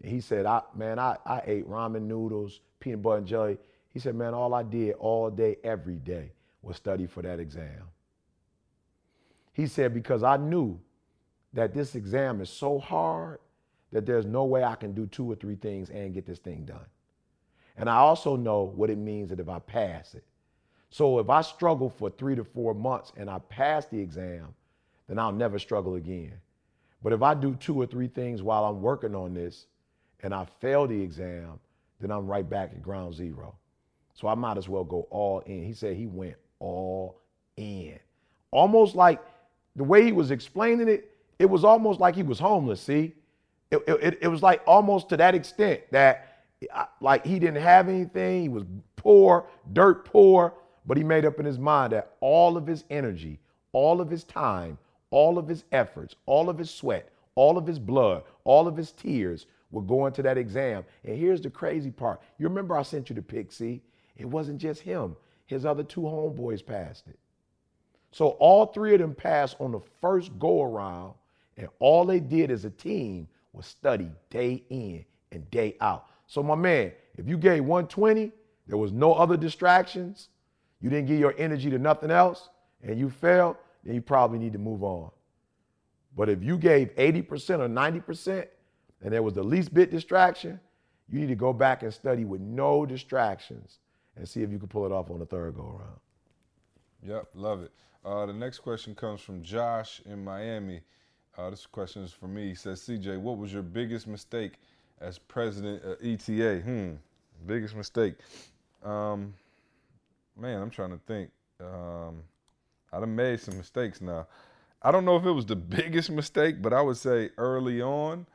[0.02, 3.58] And he said, I man, I, I ate ramen noodles, peanut butter and jelly.
[3.90, 6.32] He said, man, all I did all day, every day
[6.62, 7.84] was study for that exam.
[9.54, 10.80] He said, because I knew
[11.54, 13.40] that this exam is so hard
[13.92, 16.66] that there's no way I can do two or three things and get this thing
[16.66, 16.86] done.
[17.78, 20.24] And I also know what it means that if I pass it.
[20.90, 24.54] So if I struggle for three to four months and I pass the exam,
[25.08, 26.34] then I'll never struggle again.
[27.04, 29.68] But if I do two or three things while I'm working on this
[30.24, 31.60] and I fail the exam,
[32.00, 33.56] then I'm right back at ground zero.
[34.14, 35.64] So I might as well go all in.
[35.64, 37.22] He said he went all
[37.56, 38.00] in.
[38.52, 39.22] Almost like
[39.76, 43.14] the way he was explaining it, it was almost like he was homeless, see?
[43.70, 46.44] It, it, it was like almost to that extent that
[47.02, 48.64] like he didn't have anything, he was
[48.96, 50.54] poor, dirt poor,
[50.86, 53.40] but he made up in his mind that all of his energy,
[53.74, 54.78] all of his time,
[55.12, 58.92] all of his efforts, all of his sweat, all of his blood, all of his
[58.92, 60.84] tears were going to that exam.
[61.04, 62.22] And here's the crazy part.
[62.40, 63.82] You remember I sent you the pic, see?
[64.16, 65.16] It wasn't just him.
[65.46, 67.20] His other two homeboys passed it.
[68.12, 71.14] So all three of them passed on the first go around,
[71.58, 76.06] and all they did as a team was study day in and day out.
[76.28, 78.32] So, my man, if you gave 120,
[78.68, 80.30] there was no other distractions,
[80.82, 82.50] you didn't give your energy to nothing else,
[82.84, 85.10] and you failed, then you probably need to move on.
[86.16, 88.48] But if you gave 80% or 90%
[89.02, 90.60] and there was the least bit distraction,
[91.10, 93.80] you need to go back and study with no distractions
[94.16, 96.00] and see if you can pull it off on the third go around.
[97.04, 97.72] Yep, love it.
[98.04, 100.82] Uh, the next question comes from Josh in Miami.
[101.38, 102.50] Uh, this question is for me.
[102.50, 104.54] He says, CJ, what was your biggest mistake
[105.00, 106.62] as president of ETA?
[106.62, 106.94] Hmm,
[107.46, 108.16] biggest mistake.
[108.84, 109.36] Um,
[110.36, 111.30] man, I'm trying to think.
[111.62, 112.24] Um,
[112.92, 114.26] I done made some mistakes now.
[114.82, 118.26] I don't know if it was the biggest mistake, but I would say early on,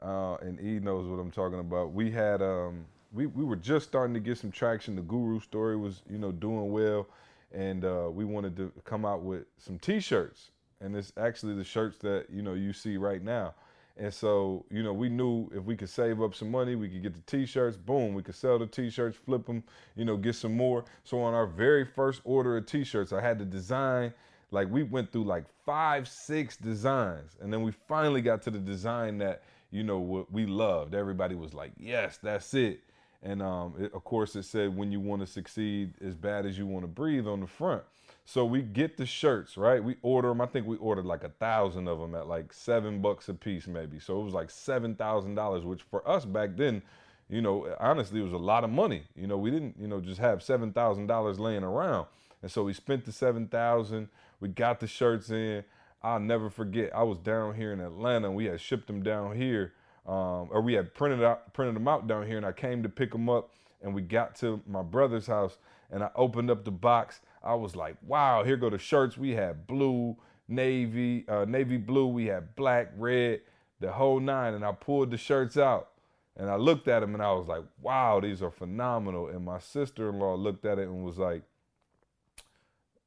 [0.00, 1.92] uh, and E knows what I'm talking about.
[1.92, 4.94] We had um, we we were just starting to get some traction.
[4.94, 7.08] The Guru story was you know doing well,
[7.52, 10.50] and uh, we wanted to come out with some T-shirts
[10.80, 13.54] and it's actually the shirts that you know you see right now.
[13.96, 17.02] And so, you know, we knew if we could save up some money, we could
[17.02, 19.62] get the t-shirts, boom, we could sell the t-shirts, flip them,
[19.94, 20.84] you know, get some more.
[21.04, 24.12] So on our very first order of t-shirts, I had to design,
[24.50, 27.36] like we went through like five, six designs.
[27.40, 30.96] And then we finally got to the design that, you know, we loved.
[30.96, 32.80] Everybody was like, yes, that's it.
[33.22, 36.58] And um, it, of course, it said, when you want to succeed as bad as
[36.58, 37.84] you want to breathe on the front.
[38.26, 39.84] So we get the shirts, right?
[39.84, 40.40] We order them.
[40.40, 43.66] I think we ordered like a thousand of them at like seven bucks a piece,
[43.66, 44.00] maybe.
[44.00, 46.82] So it was like seven thousand dollars, which for us back then,
[47.28, 49.02] you know, honestly, it was a lot of money.
[49.14, 52.06] You know, we didn't, you know, just have seven thousand dollars laying around.
[52.40, 54.08] And so we spent the seven thousand.
[54.40, 55.62] We got the shirts in.
[56.02, 56.94] I'll never forget.
[56.94, 58.28] I was down here in Atlanta.
[58.28, 59.74] And we had shipped them down here,
[60.06, 62.38] um, or we had printed out printed them out down here.
[62.38, 63.50] And I came to pick them up,
[63.82, 65.58] and we got to my brother's house,
[65.90, 69.18] and I opened up the box I was like, wow, here go the shirts.
[69.18, 70.16] We had blue,
[70.48, 72.06] navy, uh, navy blue.
[72.06, 73.42] We had black, red,
[73.80, 74.54] the whole nine.
[74.54, 75.90] And I pulled the shirts out
[76.36, 79.28] and I looked at them and I was like, wow, these are phenomenal.
[79.28, 81.42] And my sister-in-law looked at it and was like,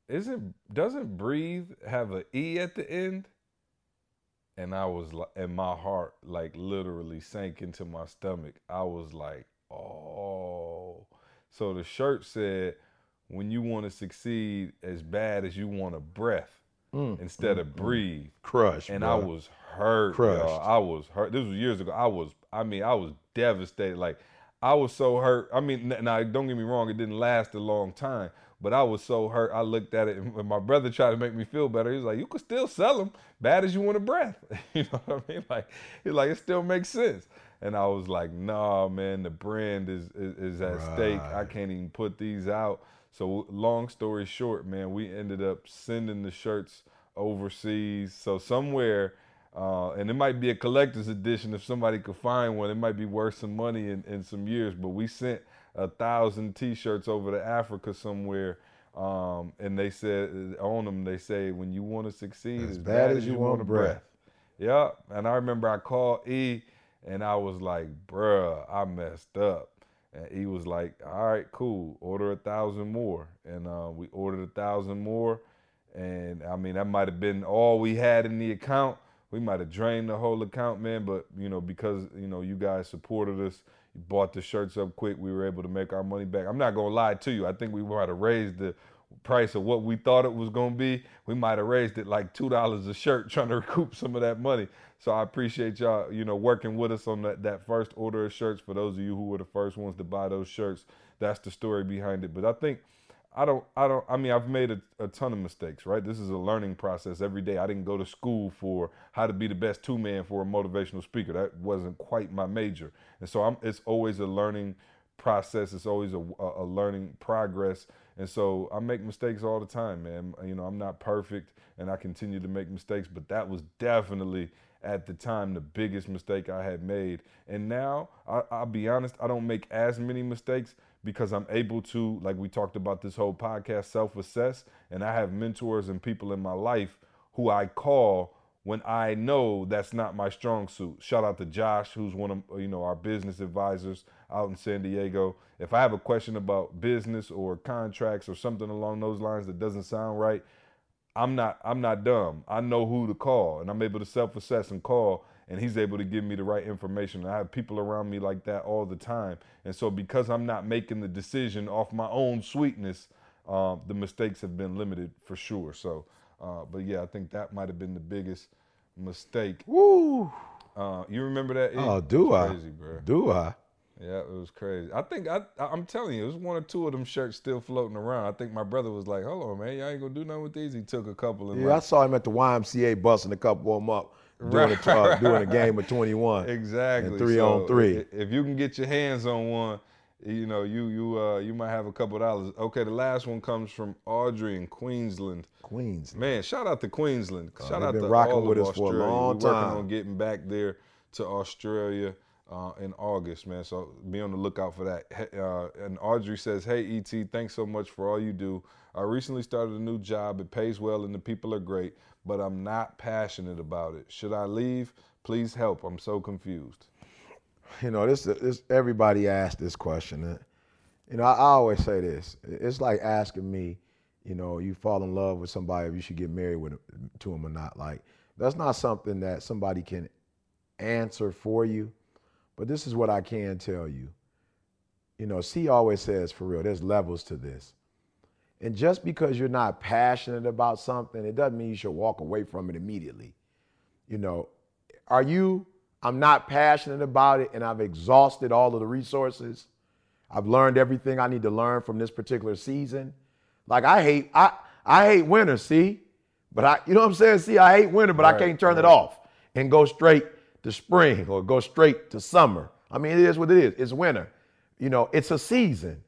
[0.08, 3.28] isn't doesn't breathe have an E at the end?
[4.56, 8.56] And I was like, and my heart like literally sank into my stomach.
[8.70, 11.06] I was like, oh.
[11.50, 12.76] So the shirt said,
[13.30, 16.62] when you want to succeed as bad as you want a breath
[16.94, 17.76] mm, instead mm, of mm.
[17.76, 18.28] breathe.
[18.42, 18.90] Crush.
[18.90, 19.10] And bro.
[19.10, 20.16] I was hurt.
[20.16, 20.46] Crushed.
[20.46, 20.62] Y'all.
[20.62, 21.32] I was hurt.
[21.32, 21.92] This was years ago.
[21.92, 23.98] I was, I mean, I was devastated.
[23.98, 24.20] Like,
[24.62, 25.50] I was so hurt.
[25.54, 28.82] I mean, now don't get me wrong, it didn't last a long time, but I
[28.82, 29.52] was so hurt.
[29.54, 31.92] I looked at it, and my brother tried to make me feel better.
[31.92, 34.84] He was like, "You could still sell them, bad as you want a breath." you
[34.92, 35.46] know what I mean?
[35.50, 35.70] Like,
[36.04, 37.28] he's like, it still makes sense.
[37.62, 40.96] And I was like, "Nah, man, the brand is is, is at right.
[40.96, 41.22] stake.
[41.22, 42.82] I can't even put these out."
[43.18, 46.84] So long story short, man, we ended up sending the shirts
[47.16, 48.14] overseas.
[48.14, 49.16] So somewhere,
[49.56, 52.70] uh, and it might be a collector's edition if somebody could find one.
[52.70, 54.76] It might be worth some money in, in some years.
[54.76, 55.42] But we sent
[55.74, 58.60] a thousand T-shirts over to Africa somewhere.
[58.96, 63.18] Um, and they said on them, they say, when you want to succeed, As bad
[63.18, 64.04] as you want to breath.
[64.60, 64.98] Yep.
[65.12, 66.62] and I remember I called E,
[67.06, 69.70] and I was like, "Bruh, I messed up."
[70.14, 71.98] And he was like, "All right, cool.
[72.02, 75.42] Order a thousand more." And uh, we ordered a thousand more,
[75.96, 78.98] and I mean that might have been all we had in the account.
[79.32, 81.06] We might have drained the whole account, man.
[81.06, 83.62] But you know, because you know you guys supported us,
[83.94, 85.18] you bought the shirts up quick.
[85.20, 86.46] We were able to make our money back.
[86.48, 87.46] I'm not gonna lie to you.
[87.46, 88.76] I think we might have raised the
[89.24, 92.08] price of what we thought it was going to be, we might have raised it
[92.08, 94.68] like two dollars a shirt, trying to recoup some of that money.
[95.00, 98.34] So I appreciate y'all, you know, working with us on that that first order of
[98.34, 98.62] shirts.
[98.66, 100.86] For those of you who were the first ones to buy those shirts,
[101.20, 102.34] that's the story behind it.
[102.34, 102.80] But I think.
[103.36, 106.04] I don't, I don't, I mean, I've made a, a ton of mistakes, right?
[106.04, 107.60] This is a learning process every day.
[107.60, 110.46] I didn't go to school for how to be the best two man for a
[110.46, 111.34] motivational speaker.
[111.34, 112.92] That wasn't quite my major.
[113.20, 114.74] And so I'm, it's always a learning
[115.18, 115.74] process.
[115.74, 117.86] It's always a, a learning progress.
[118.18, 120.34] And so I make mistakes all the time, man.
[120.44, 124.50] You know, I'm not perfect and I continue to make mistakes, but that was definitely
[124.84, 127.22] at the time the biggest mistake I had made.
[127.48, 131.82] And now, I, will be honest, I don't make as many mistakes because I'm able
[131.84, 134.66] to, like we talked about this whole podcast, self assess.
[134.90, 136.98] And I have mentors and people in my life
[137.34, 140.98] who I call when I know that's not my strong suit.
[141.00, 144.82] Shout out to Josh, who's one of you know our business advisors out in San
[144.82, 145.36] Diego.
[145.60, 149.60] If I have a question about business or contracts or something along those lines that
[149.60, 150.44] doesn't sound right,
[151.16, 152.44] I'm not I'm not dumb.
[152.48, 155.98] I know who to call and I'm able to self-assess and call and he's able
[155.98, 157.26] to give me the right information.
[157.26, 159.38] I have people around me like that all the time.
[159.66, 163.08] And so because I'm not making the decision off my own sweetness,
[163.48, 165.74] uh, the mistakes have been limited for sure.
[165.74, 166.06] So
[166.40, 168.50] uh, but yeah, I think that might have been the biggest
[168.96, 169.64] mistake.
[169.66, 170.32] Woo!
[170.76, 171.72] Uh, you remember that?
[171.76, 172.50] Oh, do I?
[172.50, 173.00] Crazy, bro.
[173.04, 173.56] Do I?
[174.00, 174.92] Yeah, it was crazy.
[174.94, 177.60] I think I, I'm telling you, it was one or two of them shirts still
[177.60, 178.26] floating around.
[178.26, 180.54] I think my brother was like, "Hold on, man, y'all ain't gonna do nothing with
[180.54, 183.32] these." He took a couple and yeah, like, I saw him at the YMCA busting
[183.32, 186.50] a couple of them up doing, right, a, uh, right, doing a game of 21.
[186.50, 187.10] Exactly.
[187.10, 188.06] And three so on three.
[188.12, 189.80] If you can get your hands on one,
[190.24, 192.54] you know, you you uh you might have a couple dollars.
[192.58, 195.48] Okay, the last one comes from Audrey in Queensland.
[195.64, 196.20] Queensland.
[196.20, 197.52] Man, shout out to Queensland.
[197.60, 199.64] Uh, shout out been to rocking all with of us for a long We're time.
[199.64, 200.78] working on getting back there
[201.14, 202.14] to Australia
[202.52, 203.64] uh, in August, man.
[203.64, 205.06] So be on the lookout for that.
[205.38, 208.64] Uh, and Audrey says, "Hey ET, thanks so much for all you do.
[208.96, 210.40] I recently started a new job.
[210.40, 211.94] It pays well and the people are great,
[212.26, 214.06] but I'm not passionate about it.
[214.10, 214.94] Should I leave?
[215.24, 215.84] Please help.
[215.84, 216.88] I'm so confused."
[217.82, 220.40] You know, this, this everybody asks this question.
[221.12, 222.38] You know, I, I always say this.
[222.44, 223.78] It's like asking me,
[224.24, 226.74] you know, you fall in love with somebody, if you should get married with
[227.20, 227.78] to them or not.
[227.78, 228.02] Like
[228.38, 230.10] that's not something that somebody can
[230.80, 231.92] answer for you.
[232.58, 234.10] But this is what I can tell you.
[235.18, 237.74] You know, C always says for real, there's levels to this.
[238.60, 242.44] And just because you're not passionate about something, it doesn't mean you should walk away
[242.44, 243.34] from it immediately.
[244.10, 244.50] You know,
[245.08, 245.66] are you,
[246.04, 249.68] I'm not passionate about it and I've exhausted all of the resources
[250.30, 253.14] I've learned everything I need to learn from this particular season.
[253.68, 254.52] Like I hate I
[254.86, 256.02] I hate winter, see?
[256.54, 257.40] But I you know what I'm saying?
[257.40, 258.80] See, I hate winter, but right, I can't turn right.
[258.80, 259.20] it off
[259.56, 260.26] and go straight
[260.64, 262.70] to spring or go straight to summer.
[262.90, 263.74] I mean, it is what it is.
[263.78, 264.30] It's winter.
[264.80, 266.04] You know, it's a season.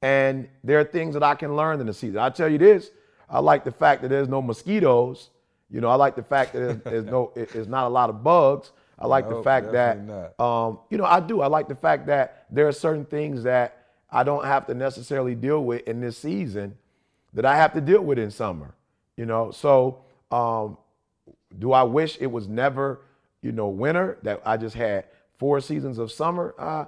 [0.00, 2.18] And there are things that I can learn in the season.
[2.18, 2.90] I tell you this,
[3.30, 5.30] I like the fact that there's no mosquitoes.
[5.70, 8.22] You know, I like the fact that there's, there's no, it's not a lot of
[8.22, 8.72] bugs.
[8.98, 9.98] I like the fact that,
[10.38, 11.40] um, you know, I do.
[11.40, 15.34] I like the fact that there are certain things that I don't have to necessarily
[15.34, 16.76] deal with in this season
[17.32, 18.74] that I have to deal with in summer.
[19.16, 20.76] You know, so um,
[21.58, 23.00] do I wish it was never,
[23.42, 25.04] you know, winter that I just had
[25.38, 26.54] four seasons of summer?
[26.58, 26.86] Uh,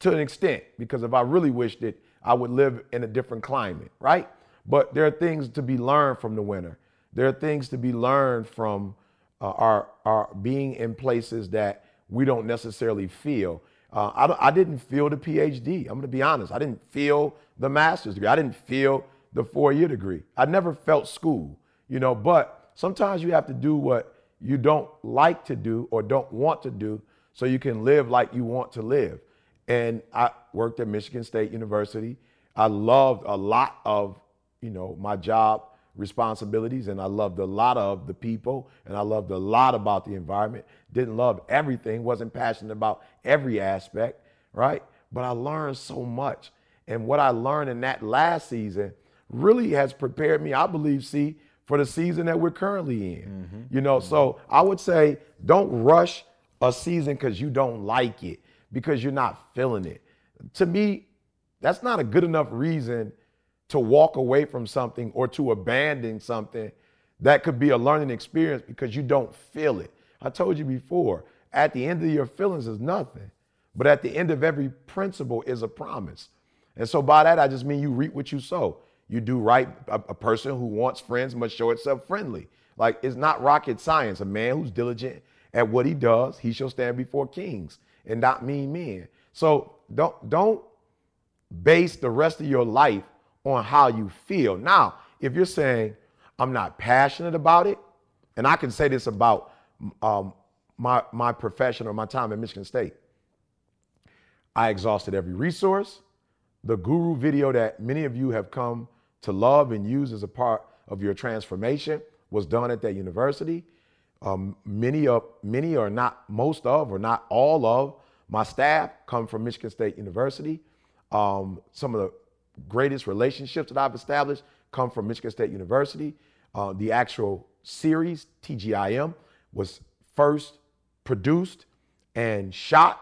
[0.00, 3.42] to an extent, because if I really wished it, I would live in a different
[3.42, 4.28] climate, right?
[4.66, 6.78] But there are things to be learned from the winter.
[7.12, 8.94] There are things to be learned from
[9.40, 13.62] uh, are are being in places that we don't necessarily feel.
[13.92, 15.80] Uh, I, I, didn't feel the PhD.
[15.80, 16.52] I'm going to be honest.
[16.52, 18.28] I didn't feel the master's degree.
[18.28, 19.04] I didn't feel
[19.34, 20.22] the four-year degree.
[20.36, 21.58] I never felt school,
[21.88, 22.14] you know.
[22.14, 24.11] But sometimes you have to do what
[24.42, 27.00] you don't like to do or don't want to do,
[27.32, 29.20] so you can live like you want to live.
[29.68, 32.16] And I worked at Michigan State University.
[32.54, 34.18] I loved a lot of,
[34.60, 35.62] you know, my job
[35.94, 40.04] responsibilities and I loved a lot of the people and I loved a lot about
[40.04, 40.64] the environment.
[40.92, 44.20] Didn't love everything, wasn't passionate about every aspect,
[44.52, 44.82] right?
[45.10, 46.50] But I learned so much.
[46.88, 48.92] And what I learned in that last season
[49.28, 51.36] really has prepared me, I believe, see,
[51.72, 53.22] for the season that we're currently in.
[53.22, 53.74] Mm-hmm.
[53.74, 54.06] You know, mm-hmm.
[54.06, 55.16] so I would say
[55.46, 56.22] don't rush
[56.60, 58.40] a season because you don't like it,
[58.72, 60.02] because you're not feeling it.
[60.52, 61.06] To me,
[61.62, 63.10] that's not a good enough reason
[63.68, 66.70] to walk away from something or to abandon something
[67.20, 69.94] that could be a learning experience because you don't feel it.
[70.20, 73.30] I told you before, at the end of your feelings is nothing,
[73.74, 76.28] but at the end of every principle is a promise.
[76.76, 78.76] And so by that, I just mean you reap what you sow.
[79.08, 79.68] You do right.
[79.88, 82.48] A, a person who wants friends must show itself friendly.
[82.76, 84.20] Like it's not rocket science.
[84.20, 85.22] A man who's diligent
[85.54, 89.08] at what he does, he shall stand before kings and not mean men.
[89.32, 90.62] So don't don't
[91.62, 93.04] base the rest of your life
[93.44, 94.56] on how you feel.
[94.56, 95.96] Now, if you're saying
[96.38, 97.78] I'm not passionate about it,
[98.36, 99.52] and I can say this about
[100.00, 100.32] um,
[100.78, 102.94] my my profession or my time at Michigan State,
[104.56, 106.00] I exhausted every resource.
[106.64, 108.88] The guru video that many of you have come
[109.22, 112.00] to love and use as a part of your transformation
[112.30, 113.64] was done at that university.
[114.20, 117.94] Um, many of many or not most of or not all of
[118.28, 120.60] my staff come from Michigan State University.
[121.10, 122.12] Um, some of the
[122.68, 126.14] greatest relationships that I've established come from Michigan State University.
[126.54, 129.14] Uh, the actual series, TGIM,
[129.52, 129.80] was
[130.14, 130.58] first
[131.04, 131.66] produced
[132.14, 133.00] and shot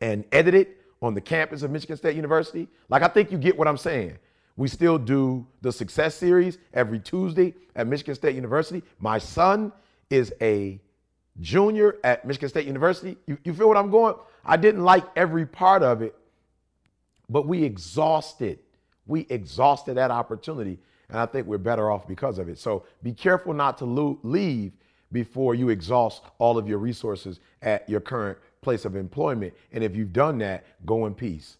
[0.00, 0.68] and edited
[1.00, 2.68] on the campus of Michigan State University.
[2.88, 4.18] Like, I think you get what I'm saying.
[4.56, 8.82] We still do the Success Series every Tuesday at Michigan State University.
[8.98, 9.72] My son
[10.10, 10.80] is a
[11.40, 13.16] junior at Michigan State University.
[13.26, 14.16] You, you feel what I'm going?
[14.44, 16.16] I didn't like every part of it,
[17.30, 18.58] but we exhausted.
[19.06, 20.78] We exhausted that opportunity.
[21.08, 22.58] And I think we're better off because of it.
[22.58, 24.72] So be careful not to lo- leave
[25.12, 29.54] before you exhaust all of your resources at your current place of employment.
[29.72, 31.56] And if you've done that, go in peace.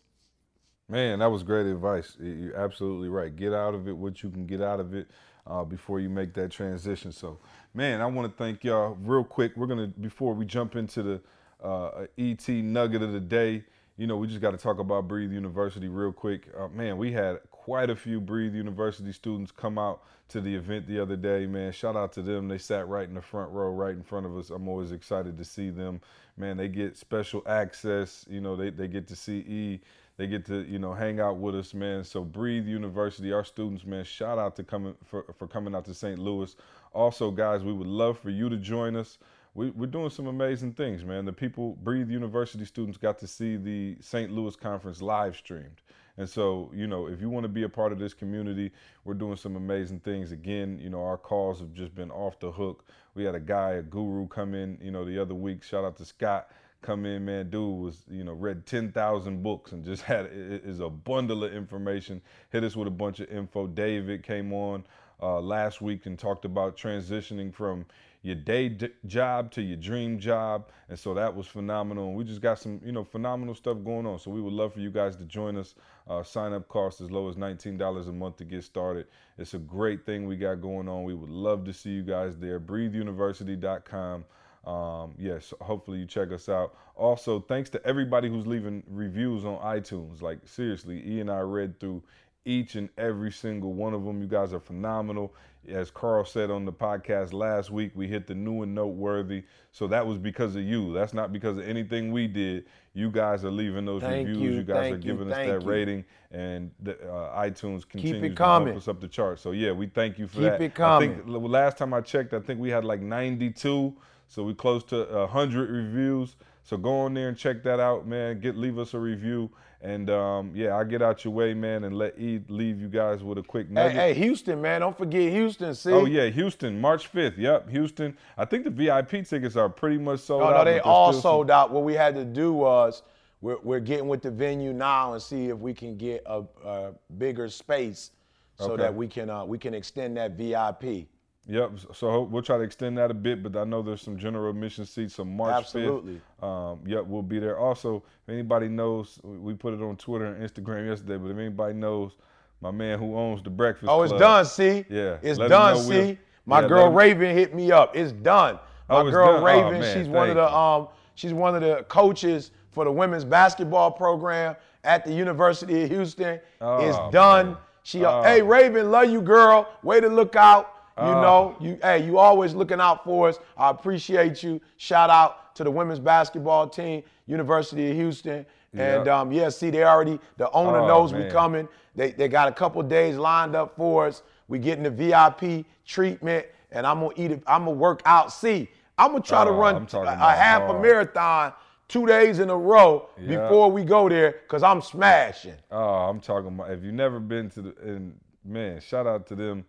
[0.88, 2.16] Man, that was great advice.
[2.18, 3.34] You're absolutely right.
[3.34, 5.08] Get out of it what you can get out of it
[5.46, 7.12] uh, before you make that transition.
[7.12, 7.38] So,
[7.74, 9.56] man, I want to thank y'all real quick.
[9.56, 11.20] We're gonna before we jump into the
[11.62, 13.64] uh, ET nugget of the day.
[13.98, 16.48] You know, we just got to talk about Breathe University real quick.
[16.56, 20.86] Uh, man, we had quite a few Breathe University students come out to the event
[20.86, 21.44] the other day.
[21.44, 22.48] Man, shout out to them.
[22.48, 24.48] They sat right in the front row, right in front of us.
[24.48, 26.00] I'm always excited to see them.
[26.38, 28.24] Man, they get special access.
[28.26, 29.80] You know, they, they get to see E
[30.16, 32.04] they get to you know hang out with us, man.
[32.04, 34.02] So Breathe University, our students, man.
[34.02, 36.18] Shout out to coming for, for coming out to St.
[36.18, 36.56] Louis.
[36.94, 39.18] Also, guys, we would love for you to join us.
[39.54, 41.26] We, we're doing some amazing things, man.
[41.26, 44.32] The people, Breathe University students, got to see the St.
[44.32, 45.82] Louis conference live streamed.
[46.18, 48.70] And so, you know, if you want to be a part of this community,
[49.04, 50.32] we're doing some amazing things.
[50.32, 52.84] Again, you know, our calls have just been off the hook.
[53.14, 55.62] We had a guy, a guru, come in, you know, the other week.
[55.62, 56.50] Shout out to Scott
[56.82, 57.50] come in, man.
[57.50, 62.20] Dude was, you know, read 10,000 books and just had is a bundle of information.
[62.50, 63.66] Hit us with a bunch of info.
[63.66, 64.84] David came on
[65.20, 67.84] uh, last week and talked about transitioning from
[68.22, 72.08] your day d- job to your dream job, and so that was phenomenal.
[72.08, 74.18] And we just got some, you know, phenomenal stuff going on.
[74.18, 75.74] So we would love for you guys to join us.
[76.08, 79.06] Uh, sign up cost as low as $19 a month to get started.
[79.36, 81.04] It's a great thing we got going on.
[81.04, 82.58] We would love to see you guys there.
[82.58, 84.24] BreatheUniversity.com.
[84.64, 86.76] Um, yes, hopefully you check us out.
[86.96, 90.20] Also, thanks to everybody who's leaving reviews on iTunes.
[90.20, 92.02] Like seriously, E and I read through
[92.44, 94.20] each and every single one of them.
[94.20, 95.34] You guys are phenomenal.
[95.68, 99.44] As Carl said on the podcast last week, we hit the new and noteworthy.
[99.72, 100.92] So that was because of you.
[100.92, 102.66] That's not because of anything we did.
[102.94, 104.42] You guys are leaving those Thank reviews.
[104.42, 105.68] you, You, guys are you, giving us that you.
[105.68, 108.68] rating, and the, uh, iTunes continues to coming.
[108.68, 109.38] help us up the chart.
[109.40, 110.58] So yeah, we thank you for Keep that.
[110.58, 111.42] Keep it I think coming.
[111.44, 113.94] last time I checked, I think we had like 92.
[114.26, 116.36] So we close to 100 reviews.
[116.62, 118.40] So go on there and check that out, man.
[118.40, 119.50] Get leave us a review,
[119.80, 123.22] and um, yeah, I'll get out your way, man, and let E leave you guys
[123.22, 123.92] with a quick Hey, nugget.
[123.96, 125.74] hey, Houston, man, don't forget Houston.
[125.74, 125.92] See?
[125.92, 127.38] Oh yeah, Houston, March 5th.
[127.38, 128.16] Yep, Houston.
[128.36, 130.64] I think the VIP tickets are pretty much sold No, out.
[130.64, 131.70] no, they all still some- sold out.
[131.70, 133.02] What we had to do was
[133.40, 136.90] we're, we're getting with the venue now and see if we can get a, a
[137.18, 138.10] bigger space
[138.56, 138.82] so Okay.
[138.82, 141.06] that we can uh, we can extend that VIP.
[141.48, 141.70] Yep.
[141.94, 144.84] So we'll try to extend that a bit, but I know there's some general admission
[144.84, 145.14] seats.
[145.14, 146.20] So March Absolutely.
[146.42, 146.46] 5th.
[146.72, 147.58] Um, yep, we'll be there.
[147.58, 151.16] Also, if anybody knows, we put it on Twitter and Instagram yesterday.
[151.16, 152.12] But if anybody knows,
[152.60, 154.44] my man who owns the Breakfast Oh, it's Club, done.
[154.44, 155.74] See, Yeah, it's done.
[155.76, 157.96] we'll- See, my yeah, girl Raven hit me up.
[157.96, 158.58] It's done.
[158.88, 159.42] My Oh, girl done?
[159.42, 162.92] Oh, Raven, man, she's one of the um, she's one of the coaches for the
[162.92, 166.40] women's basketball program at the University of Houston.
[166.60, 167.46] Oh, it's done.
[167.48, 167.56] man.
[167.84, 168.22] She, uh, Oh.
[168.22, 169.66] hey Raven, love you, girl.
[169.82, 170.74] Way to look out.
[171.00, 171.20] You Oh.
[171.22, 173.38] know, you hey, you always looking out for us.
[173.56, 174.60] I appreciate you.
[174.78, 178.44] Shout out to the women's basketball team, University of Houston.
[178.76, 179.20] And Yeah.
[179.20, 181.68] um, yeah, see, they already the owner Oh, knows we coming.
[181.94, 184.22] They they got a couple days lined up for us.
[184.48, 187.42] We getting the VIP treatment, and I'm gonna eat it.
[187.46, 188.32] I'm gonna work out.
[188.32, 188.68] See,
[188.98, 191.52] I'm gonna try to Oh, run a, a half a marathon
[191.86, 193.38] two days in a row Yeah.
[193.48, 195.54] before we go there because I'm smashing.
[195.70, 199.36] Oh, I'm talking about if you've never been to the and man, shout out to
[199.36, 199.64] them.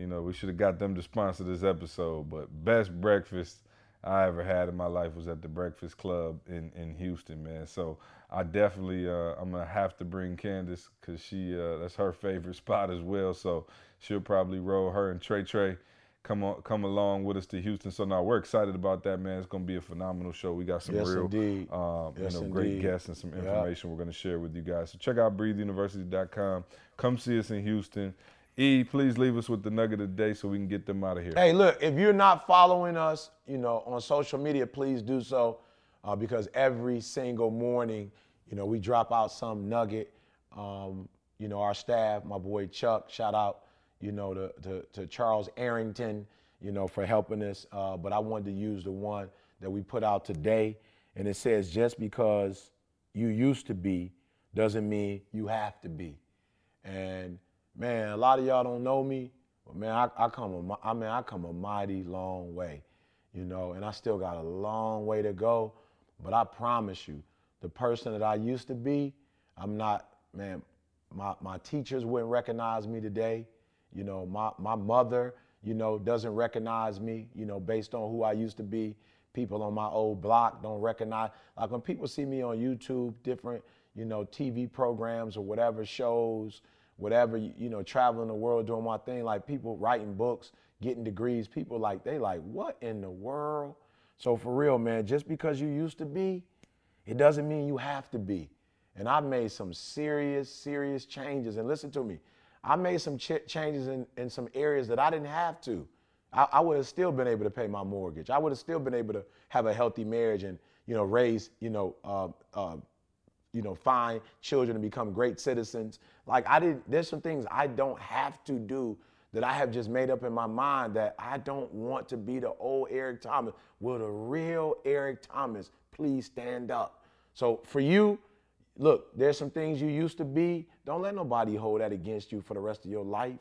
[0.00, 2.30] You know, we should have got them to sponsor this episode.
[2.30, 3.58] But best breakfast
[4.02, 7.66] I ever had in my life was at the Breakfast Club in, in Houston, man.
[7.66, 7.98] So
[8.30, 12.56] I definitely uh, I'm gonna have to bring Candace because she uh, that's her favorite
[12.56, 13.34] spot as well.
[13.34, 13.66] So
[13.98, 15.76] she'll probably roll her and Trey Trey
[16.22, 17.90] come on come along with us to Houston.
[17.90, 19.36] So now we're excited about that, man.
[19.38, 20.54] It's gonna be a phenomenal show.
[20.54, 21.70] We got some Yes, real indeed.
[21.70, 22.82] um, Yes, you know, great indeed.
[22.82, 23.40] guests and some Yeah.
[23.40, 24.92] information we're to share with you guys.
[24.92, 26.64] So check out breatheuniversity.com.
[26.96, 28.14] Come see us in Houston.
[28.56, 31.02] E, please leave us with the nugget of the day so we can get them
[31.02, 31.32] out of here.
[31.34, 35.60] Hey, look, if you're not following us, you know, on social media, please do so
[36.04, 38.10] uh, because every single morning,
[38.50, 40.12] you know, we drop out some nugget.
[40.56, 43.60] Um, you know, our staff, my boy Chuck, shout out,
[44.00, 46.26] you know, to, to, to Charles Arrington,
[46.60, 47.66] you know, for helping us.
[47.72, 49.28] Uh, but I wanted to use the one
[49.60, 50.76] that we put out today.
[51.16, 52.72] And it says, just because
[53.14, 54.12] you used to be
[54.54, 56.18] doesn't mean you have to be.
[56.84, 57.38] And
[57.80, 59.32] man, a lot of y'all don't know me,
[59.66, 62.82] but man, I, I come a, I mean, I come a mighty long way,
[63.32, 65.72] you know, and I still got a long way to go.
[66.22, 67.22] But I promise you,
[67.62, 69.14] the person that I used to be,
[69.56, 70.62] I'm not, man.
[71.12, 73.46] My my teachers wouldn't recognize me today.
[73.92, 77.28] You know, my my mother, you know, doesn't recognize me.
[77.34, 78.94] You know, based on who I used to be.
[79.32, 81.30] People on my old block don't recognize.
[81.56, 83.62] Like when people see me on YouTube, different,
[83.94, 86.62] you know, TV programs or whatever shows,
[87.00, 89.24] whatever, you know, traveling the world doing my thing.
[89.24, 91.48] Like people writing books, getting degrees.
[91.48, 93.74] People like they like, what in the world?
[94.16, 96.44] So for real, man, just because you used to be,
[97.06, 98.50] it doesn't mean you have to be.
[98.96, 101.56] And I've made some serious, serious changes.
[101.56, 102.18] And listen to me,
[102.62, 105.88] I made some ch- changes in, in some areas that I didn't have to.
[106.32, 108.28] I, I would have still been able to pay my mortgage.
[108.28, 111.50] I would have still been able to have a healthy marriage and, you know, raise,
[111.60, 112.76] you know, uh, uh,
[113.52, 115.98] you know, find children to become great citizens.
[116.26, 118.96] Like I didn't, there's some things I don't have to do
[119.32, 122.38] that I have just made up in my mind that I don't want to be
[122.38, 123.54] the old Eric Thomas.
[123.80, 127.04] Will the real Eric Thomas please stand up?
[127.34, 128.18] So for you,
[128.76, 130.66] look, there's some things you used to be.
[130.84, 133.38] Don't let nobody hold that against you for the rest of your life.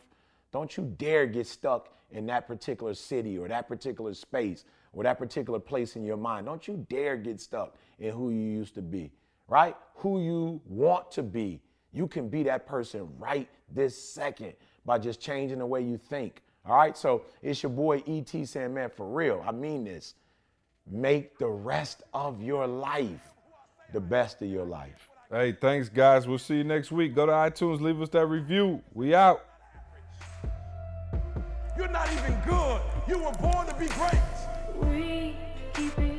[0.51, 5.19] Don't you dare get stuck in that particular city or that particular space or that
[5.19, 6.45] particular place in your mind.
[6.45, 9.11] Don't you dare get stuck in who you used to be,
[9.49, 9.75] right?
[9.95, 11.61] Who you want to be.
[11.91, 14.53] You can be that person right this second
[14.85, 16.41] by just changing the way you think.
[16.65, 20.13] All right, so it's your boy ET saying, man, for real, I mean this.
[20.89, 23.33] Make the rest of your life
[23.93, 25.09] the best of your life.
[25.31, 26.27] Hey, thanks, guys.
[26.27, 27.15] We'll see you next week.
[27.15, 28.81] Go to iTunes, leave us that review.
[28.93, 29.45] We out.
[31.77, 32.81] You're not even good.
[33.07, 34.21] You were born to be great.
[34.81, 35.35] We
[35.73, 36.18] keep it